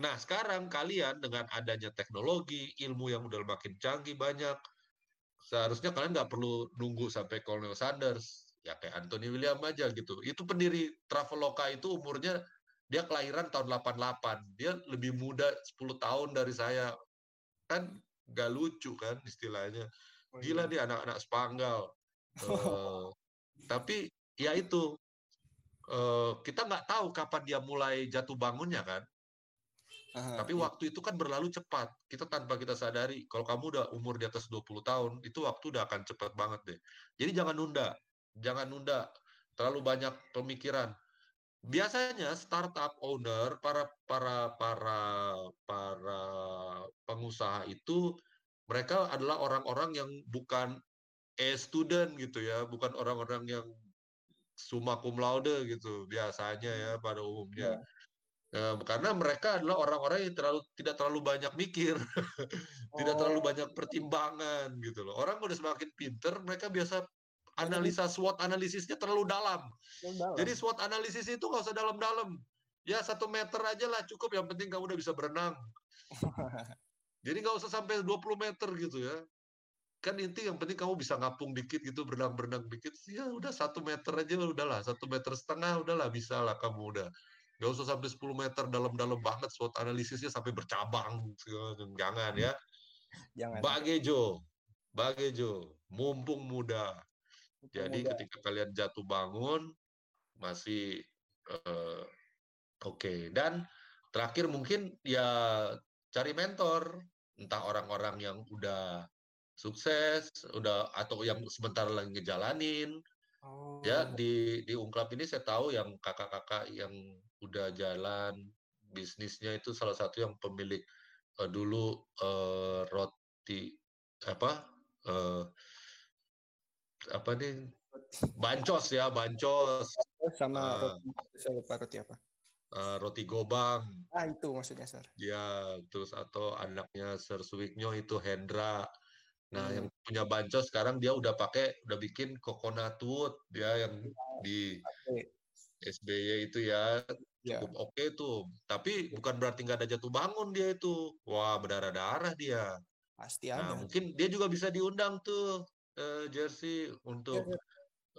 nah 0.00 0.16
sekarang 0.16 0.72
kalian 0.72 1.20
dengan 1.20 1.44
adanya 1.52 1.92
teknologi, 1.92 2.72
ilmu 2.80 3.12
yang 3.12 3.28
udah 3.28 3.44
makin 3.44 3.76
canggih 3.76 4.16
banyak, 4.16 4.56
seharusnya 5.44 5.92
kalian 5.92 6.16
nggak 6.16 6.32
perlu 6.32 6.72
nunggu 6.80 7.12
sampai 7.12 7.44
Colonel 7.44 7.76
Sanders 7.76 8.52
ya 8.62 8.78
kayak 8.78 9.04
Anthony 9.04 9.28
William 9.28 9.60
aja 9.60 9.90
gitu. 9.92 10.22
Itu 10.24 10.48
pendiri 10.48 10.88
Traveloka 11.10 11.68
itu 11.68 11.98
umurnya 11.98 12.40
dia 12.88 13.02
kelahiran 13.06 13.48
tahun 13.48 13.68
88. 13.68 14.58
Dia 14.58 14.76
lebih 14.88 15.16
muda 15.16 15.48
10 15.78 15.98
tahun 15.98 16.28
dari 16.36 16.52
saya. 16.52 16.92
Kan 17.66 17.88
gak 18.28 18.50
lucu 18.52 18.94
kan 18.96 19.18
istilahnya. 19.26 19.86
Oh, 20.32 20.40
Gila 20.40 20.66
nih 20.68 20.80
anak-anak 20.80 21.18
Spanggal. 21.20 21.80
uh, 22.48 23.12
tapi 23.68 24.08
ya 24.40 24.56
itu 24.56 24.96
uh, 25.92 26.40
kita 26.40 26.64
nggak 26.64 26.88
tahu 26.88 27.12
kapan 27.12 27.42
dia 27.44 27.58
mulai 27.60 28.08
jatuh 28.08 28.36
bangunnya 28.36 28.80
kan. 28.80 29.02
Aha, 30.12 30.44
Tapi 30.44 30.52
iya. 30.52 30.60
waktu 30.68 30.82
itu 30.92 31.00
kan 31.00 31.16
berlalu 31.16 31.48
cepat. 31.48 31.88
Kita 32.04 32.28
tanpa 32.28 32.60
kita 32.60 32.76
sadari, 32.76 33.24
kalau 33.32 33.48
kamu 33.48 33.64
udah 33.72 33.84
umur 33.96 34.20
di 34.20 34.28
atas 34.28 34.44
20 34.52 34.84
tahun, 34.84 35.12
itu 35.24 35.40
waktu 35.40 35.72
udah 35.72 35.88
akan 35.88 36.04
cepat 36.04 36.36
banget 36.36 36.60
deh. 36.68 36.78
Jadi 37.16 37.30
jangan 37.32 37.56
nunda. 37.56 37.96
Jangan 38.36 38.68
nunda. 38.68 39.08
Terlalu 39.56 39.80
banyak 39.80 40.12
pemikiran. 40.36 40.92
Biasanya 41.62 42.34
startup 42.34 42.98
owner, 42.98 43.54
para 43.62 43.86
para 44.10 44.50
para 44.58 45.00
para 45.62 46.20
pengusaha 47.06 47.62
itu 47.70 48.18
mereka 48.66 49.06
adalah 49.14 49.38
orang-orang 49.38 49.94
yang 49.94 50.10
bukan 50.26 50.82
e 51.38 51.54
student 51.54 52.18
gitu 52.18 52.42
ya, 52.42 52.66
bukan 52.66 52.90
orang-orang 52.98 53.46
yang 53.46 53.66
summa 54.58 54.98
cum 55.00 55.16
laude 55.16 55.64
gitu 55.70 56.04
biasanya 56.10 56.70
ya 56.70 56.92
pada 56.98 57.22
umumnya. 57.22 57.78
Yeah. 57.78 57.80
Ya, 58.52 58.76
karena 58.84 59.16
mereka 59.16 59.56
adalah 59.56 59.80
orang-orang 59.80 60.28
yang 60.28 60.36
terlalu 60.36 60.60
tidak 60.76 61.00
terlalu 61.00 61.24
banyak 61.24 61.52
mikir, 61.56 61.96
tidak 63.00 63.14
terlalu 63.16 63.40
oh. 63.40 63.44
banyak 63.48 63.68
pertimbangan 63.72 64.68
gitu 64.84 65.08
loh. 65.08 65.16
Orang 65.16 65.40
udah 65.40 65.56
semakin 65.56 65.88
pinter, 65.96 66.36
mereka 66.44 66.68
biasa 66.68 67.00
analisa 67.60 68.08
SWOT 68.08 68.40
analisisnya 68.40 68.96
terlalu 68.96 69.28
dalam. 69.28 69.60
dalam. 70.00 70.34
Jadi 70.40 70.52
SWOT 70.56 70.78
analisis 70.80 71.28
itu 71.28 71.42
nggak 71.42 71.68
usah 71.68 71.76
dalam-dalam. 71.76 72.38
Ya 72.82 72.98
satu 73.04 73.28
meter 73.28 73.60
aja 73.62 73.86
lah 73.86 74.02
cukup. 74.08 74.32
Yang 74.32 74.46
penting 74.56 74.68
kamu 74.72 74.88
udah 74.92 74.98
bisa 74.98 75.12
berenang. 75.12 75.54
Jadi 77.26 77.38
nggak 77.38 77.56
usah 77.62 77.70
sampai 77.70 78.02
20 78.02 78.08
meter 78.40 78.68
gitu 78.78 78.98
ya. 79.04 79.16
Kan 80.02 80.18
inti 80.18 80.50
yang 80.50 80.58
penting 80.58 80.74
kamu 80.74 80.98
bisa 80.98 81.14
ngapung 81.14 81.54
dikit 81.54 81.78
gitu, 81.78 82.02
berenang-berenang 82.02 82.66
dikit. 82.66 82.90
Ya 83.06 83.30
udah 83.30 83.54
satu 83.54 83.78
meter 83.86 84.10
aja 84.10 84.34
udahlah, 84.34 84.82
satu 84.82 85.06
meter 85.06 85.30
setengah 85.30 85.78
udahlah 85.78 86.10
bisa 86.10 86.42
lah 86.42 86.58
kamu 86.58 86.98
udah. 86.98 87.08
Gak 87.62 87.78
usah 87.78 87.94
sampai 87.94 88.10
10 88.10 88.34
meter 88.34 88.64
dalam-dalam 88.66 89.22
banget 89.22 89.46
SWOT 89.54 89.78
analisisnya 89.78 90.34
sampai 90.34 90.50
bercabang. 90.50 91.30
Jangan 91.94 92.34
ya. 92.34 92.50
Jangan. 93.38 93.62
Bagejo. 93.62 94.42
Bagejo. 94.90 95.78
Mumpung 95.94 96.42
muda. 96.50 96.98
Jadi 97.70 98.02
muda. 98.02 98.10
ketika 98.16 98.36
kalian 98.42 98.70
jatuh 98.74 99.06
bangun, 99.06 99.70
masih 100.42 100.98
uh, 101.46 102.02
oke. 102.82 102.98
Okay. 102.98 103.30
Dan 103.30 103.62
terakhir 104.10 104.50
mungkin 104.50 104.98
ya 105.06 105.70
cari 106.10 106.34
mentor. 106.34 106.98
Entah 107.38 107.64
orang-orang 107.64 108.20
yang 108.20 108.38
udah 108.52 109.08
sukses, 109.56 110.30
udah 110.52 110.92
atau 110.94 111.22
yang 111.22 111.40
sebentar 111.48 111.86
lagi 111.88 112.12
ngejalanin. 112.12 112.98
Oh. 113.42 113.82
Ya 113.82 114.06
di 114.06 114.62
di 114.62 114.74
ungkap 114.78 115.10
ini 115.14 115.26
saya 115.26 115.42
tahu 115.42 115.74
yang 115.74 115.98
kakak-kakak 115.98 116.70
yang 116.70 116.92
udah 117.42 117.74
jalan 117.74 118.46
bisnisnya 118.92 119.58
itu 119.58 119.74
salah 119.74 119.96
satu 119.96 120.22
yang 120.22 120.34
pemilik 120.38 120.84
uh, 121.42 121.48
dulu 121.48 121.98
uh, 122.22 122.86
roti 122.92 123.74
apa 124.28 124.62
uh, 125.10 125.42
apa 127.10 127.30
nih 127.34 127.66
bancos 128.38 128.92
ya 128.94 129.10
bancos 129.10 129.96
sama 130.38 130.60
uh, 130.60 130.78
roti 130.78 131.10
saya 131.40 131.52
lupa 131.58 131.74
roti 131.80 131.96
apa 131.98 132.14
uh, 132.78 132.96
roti 133.02 133.22
gobang 133.26 133.82
ah 134.14 134.24
itu 134.28 134.54
maksudnya 134.54 134.86
sir 134.86 135.02
ya 135.18 135.74
terus 135.90 136.14
atau 136.14 136.54
anaknya 136.54 137.18
Sir 137.18 137.42
Suwiknyo 137.42 137.96
itu 137.96 138.22
Hendra 138.22 138.86
nah 139.52 139.68
hmm. 139.68 139.76
yang 139.76 139.86
punya 140.06 140.22
bancos 140.24 140.70
sekarang 140.70 140.96
dia 141.02 141.12
udah 141.12 141.34
pakai 141.34 141.82
udah 141.88 141.98
bikin 141.98 142.38
coconut 142.40 142.96
wood 143.04 143.36
dia 143.52 143.84
yang 143.88 143.94
iya, 144.00 144.40
di 144.40 144.58
SBY 145.82 146.46
itu 146.46 146.70
ya 146.70 147.02
yeah. 147.42 147.58
cukup 147.58 147.90
oke 147.90 147.92
okay 147.94 148.14
tuh. 148.14 148.46
Tapi 148.70 149.10
bukan 149.12 149.34
berarti 149.38 149.66
nggak 149.66 149.82
ada 149.82 149.88
jatuh 149.90 150.10
bangun 150.10 150.54
dia 150.54 150.72
itu. 150.72 151.18
Wah 151.26 151.58
berdarah-darah 151.58 152.34
dia. 152.38 152.78
Pasti 153.18 153.50
nah, 153.50 153.74
ada. 153.74 153.82
mungkin 153.82 154.14
dia 154.14 154.30
juga 154.30 154.46
bisa 154.46 154.70
diundang 154.70 155.18
tuh 155.26 155.66
uh, 155.98 156.24
Jersey 156.28 156.90
untuk 157.08 157.44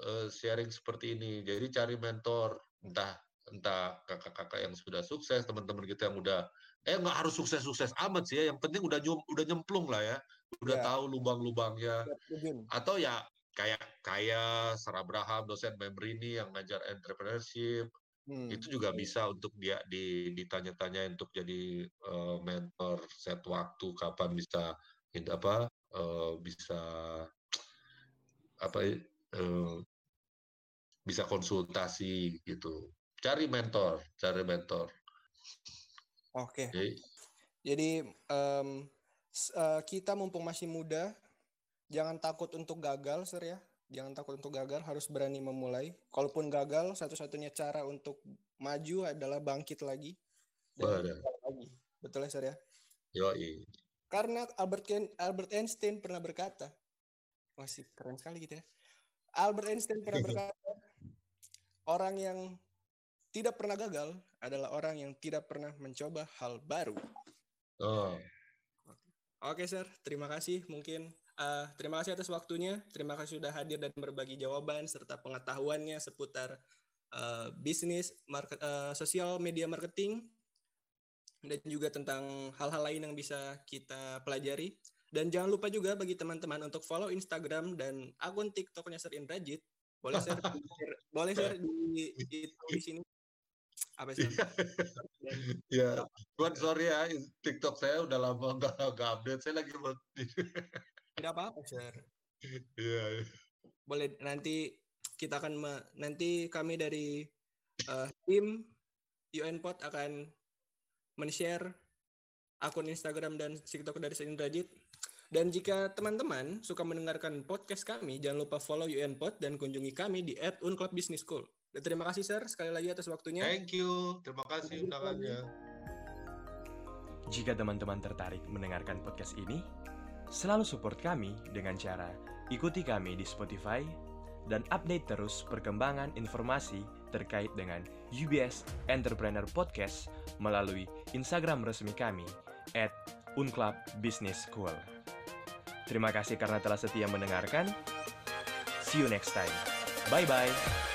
uh, 0.01 0.27
sharing 0.29 0.69
seperti 0.69 1.17
ini. 1.17 1.41
Jadi 1.45 1.69
cari 1.71 1.95
mentor, 1.97 2.59
entah 2.83 3.17
entah 3.51 3.99
kakak-kakak 4.07 4.65
yang 4.65 4.73
sudah 4.73 5.03
sukses, 5.03 5.43
teman-teman 5.43 5.83
kita 5.83 6.07
yang 6.09 6.17
udah 6.17 6.47
eh 6.83 6.95
nggak 6.95 7.15
harus 7.23 7.35
sukses-sukses 7.35 7.91
amat 8.09 8.23
sih 8.25 8.41
ya. 8.41 8.43
Yang 8.53 8.59
penting 8.63 8.81
udah 8.83 8.99
nyum, 9.03 9.19
udah 9.29 9.43
nyemplung 9.45 9.87
lah 9.87 10.01
ya. 10.01 10.17
Udah 10.63 10.77
yeah. 10.79 10.85
tahu 10.85 11.11
lubang-lubangnya. 11.11 12.07
Atau 12.71 12.97
ya 12.97 13.21
kayak 13.53 13.81
kayak 14.01 14.75
Sarah 14.81 15.05
Abraham 15.05 15.45
dosen 15.45 15.77
ini 15.77 16.41
yang 16.41 16.49
ngajar 16.51 16.81
entrepreneurship 16.89 17.85
hmm. 18.27 18.49
itu 18.49 18.77
juga 18.77 18.89
bisa 18.91 19.29
untuk 19.29 19.53
dia 19.57 19.79
di, 19.85 20.33
ditanya-tanya 20.33 21.13
untuk 21.13 21.29
jadi 21.29 21.85
uh, 22.09 22.41
mentor 22.41 23.05
set 23.13 23.45
waktu 23.45 23.87
kapan 23.93 24.33
bisa 24.33 24.73
apa 25.29 25.69
uh, 25.93 26.33
bisa 26.41 26.81
apa 28.63 28.79
uh, 29.35 29.77
bisa 31.03 31.27
konsultasi 31.27 32.39
gitu 32.47 32.95
cari 33.19 33.51
mentor 33.51 33.99
cari 34.15 34.47
mentor 34.47 34.87
oke 36.31 36.63
okay. 36.71 36.95
jadi 37.59 38.07
um, 38.31 38.87
uh, 39.59 39.81
kita 39.83 40.15
mumpung 40.15 40.47
masih 40.47 40.71
muda 40.71 41.11
jangan 41.93 42.17
takut 42.17 42.49
untuk 42.57 42.81
gagal, 42.81 43.29
Sir 43.29 43.43
ya. 43.45 43.57
Jangan 43.93 44.17
takut 44.17 44.41
untuk 44.41 44.49
gagal, 44.57 44.81
harus 44.81 45.05
berani 45.05 45.37
memulai. 45.37 45.93
Kalaupun 46.09 46.49
gagal, 46.49 46.97
satu-satunya 46.97 47.53
cara 47.53 47.85
untuk 47.85 48.25
maju 48.57 49.05
adalah 49.05 49.37
bangkit 49.37 49.85
lagi. 49.85 50.17
Dan 50.73 51.05
lagi. 51.45 51.69
Betul 52.01 52.25
ya, 52.25 52.29
Sir 52.33 52.43
ya? 52.49 52.55
Yoi. 53.13 53.69
Karena 54.09 54.49
Albert, 54.57 54.89
Albert 55.21 55.53
Einstein 55.53 56.01
pernah 56.01 56.17
berkata, 56.17 56.73
masih 57.57 57.85
keren 57.93 58.17
sekali 58.17 58.43
gitu 58.43 58.57
ya. 58.59 58.63
Albert 59.33 59.69
Einstein 59.69 60.05
pernah 60.05 60.21
berkata, 60.21 60.53
orang 61.89 62.15
yang 62.21 62.39
tidak 63.33 63.57
pernah 63.57 63.73
gagal 63.73 64.13
adalah 64.37 64.69
orang 64.77 65.01
yang 65.01 65.11
tidak 65.17 65.49
pernah 65.49 65.73
mencoba 65.81 66.29
hal 66.37 66.61
baru. 66.61 66.93
Oh. 67.81 68.13
Oke, 69.41 69.65
Sir. 69.65 69.89
Terima 70.05 70.29
kasih. 70.29 70.61
Mungkin 70.69 71.09
Uh, 71.33 71.65
terima 71.81 71.97
kasih 71.97 72.13
atas 72.13 72.29
waktunya. 72.29 72.77
Terima 72.93 73.17
kasih 73.17 73.41
sudah 73.41 73.49
hadir 73.49 73.81
dan 73.81 73.89
berbagi 73.97 74.37
jawaban 74.37 74.85
serta 74.85 75.17
pengetahuannya 75.17 75.97
seputar 75.97 76.61
uh, 77.09 77.49
bisnis, 77.57 78.13
market, 78.29 78.61
uh, 78.61 78.93
sosial 78.93 79.41
media 79.41 79.65
marketing, 79.65 80.29
dan 81.41 81.57
juga 81.65 81.89
tentang 81.89 82.53
hal-hal 82.53 82.85
lain 82.85 83.09
yang 83.09 83.15
bisa 83.17 83.57
kita 83.65 84.21
pelajari. 84.21 84.77
Dan 85.13 85.29
jangan 85.29 85.53
lupa 85.53 85.69
juga 85.69 85.93
bagi 85.93 86.17
teman-teman 86.17 86.65
untuk 86.65 86.81
follow 86.81 87.13
Instagram 87.13 87.77
dan 87.77 88.09
akun 88.17 88.49
TikToknya 88.49 88.97
Sir 88.97 89.13
Indrajit. 89.13 89.61
Boleh 90.01 90.17
share, 90.19 90.41
boleh 91.13 91.33
share 91.37 91.55
di, 91.61 92.17
di, 92.25 92.39
di 92.49 92.79
sini 92.81 92.99
apa 93.93 94.11
sih? 94.17 94.25
ya, 95.69 96.01
buat 96.33 96.57
sorry 96.57 96.89
ya, 96.89 97.05
TikTok 97.45 97.77
saya 97.77 98.03
udah 98.09 98.17
lama 98.17 98.57
nggak 98.57 98.97
update. 98.99 99.45
Saya 99.45 99.61
lagi 99.61 99.69
buat 99.77 99.95
tidak 101.13 101.31
apa-apa, 101.37 101.61
Sir. 101.69 101.93
Iya. 102.75 103.21
yeah. 103.21 103.25
Boleh 103.85 104.17
nanti 104.19 104.73
kita 105.15 105.37
akan 105.37 105.53
me- 105.61 105.85
nanti 105.95 106.49
kami 106.49 106.75
dari 106.75 107.21
uh, 107.87 108.09
tim 108.25 108.65
UNPod 109.33 109.77
akan 109.85 110.25
men-share 111.21 111.73
akun 112.63 112.89
Instagram 112.89 113.37
dan 113.37 113.59
TikTok 113.61 114.01
dari 114.01 114.15
Indrajit. 114.25 114.67
Dan 115.33 115.49
jika 115.49 115.89
teman-teman 115.97 116.61
suka 116.61 116.85
mendengarkan 116.85 117.41
podcast 117.41 117.81
kami, 117.89 118.21
jangan 118.21 118.45
lupa 118.45 118.61
follow 118.61 118.85
UNPod 118.85 119.41
dan 119.41 119.57
kunjungi 119.57 119.89
kami 119.89 120.21
di 120.21 120.37
@unclubbusiness 120.61 121.25
school. 121.25 121.41
Dan 121.73 121.81
terima 121.81 122.05
kasih 122.05 122.21
Sir 122.21 122.45
sekali 122.45 122.69
lagi 122.69 122.93
atas 122.93 123.09
waktunya. 123.09 123.41
Thank 123.41 123.73
you. 123.73 124.21
Terima 124.21 124.45
kasih 124.45 124.85
undangannya. 124.85 125.41
Jika 127.33 127.57
teman-teman 127.57 127.97
tertarik 127.97 128.45
mendengarkan 128.45 129.01
podcast 129.01 129.33
ini, 129.41 129.57
selalu 130.29 130.61
support 130.61 131.01
kami 131.01 131.33
dengan 131.49 131.73
cara 131.81 132.13
ikuti 132.53 132.85
kami 132.85 133.17
di 133.17 133.25
Spotify 133.25 133.81
dan 134.45 134.61
update 134.69 135.17
terus 135.17 135.41
perkembangan 135.49 136.13
informasi 136.13 136.85
terkait 137.09 137.49
dengan 137.57 137.81
UBS 138.13 138.61
Entrepreneur 138.85 139.49
Podcast 139.49 140.13
melalui 140.37 140.85
Instagram 141.17 141.65
resmi 141.65 141.89
kami 141.97 142.29
at 142.77 142.93
Unclub 143.33 143.73
Business 143.97 144.45
School. 144.45 144.73
Terima 145.93 146.09
kasih 146.09 146.41
karena 146.41 146.57
telah 146.57 146.73
setia 146.73 147.05
mendengarkan. 147.05 147.69
See 148.81 148.97
you 148.97 149.05
next 149.05 149.29
time. 149.37 149.53
Bye-bye. 150.09 150.92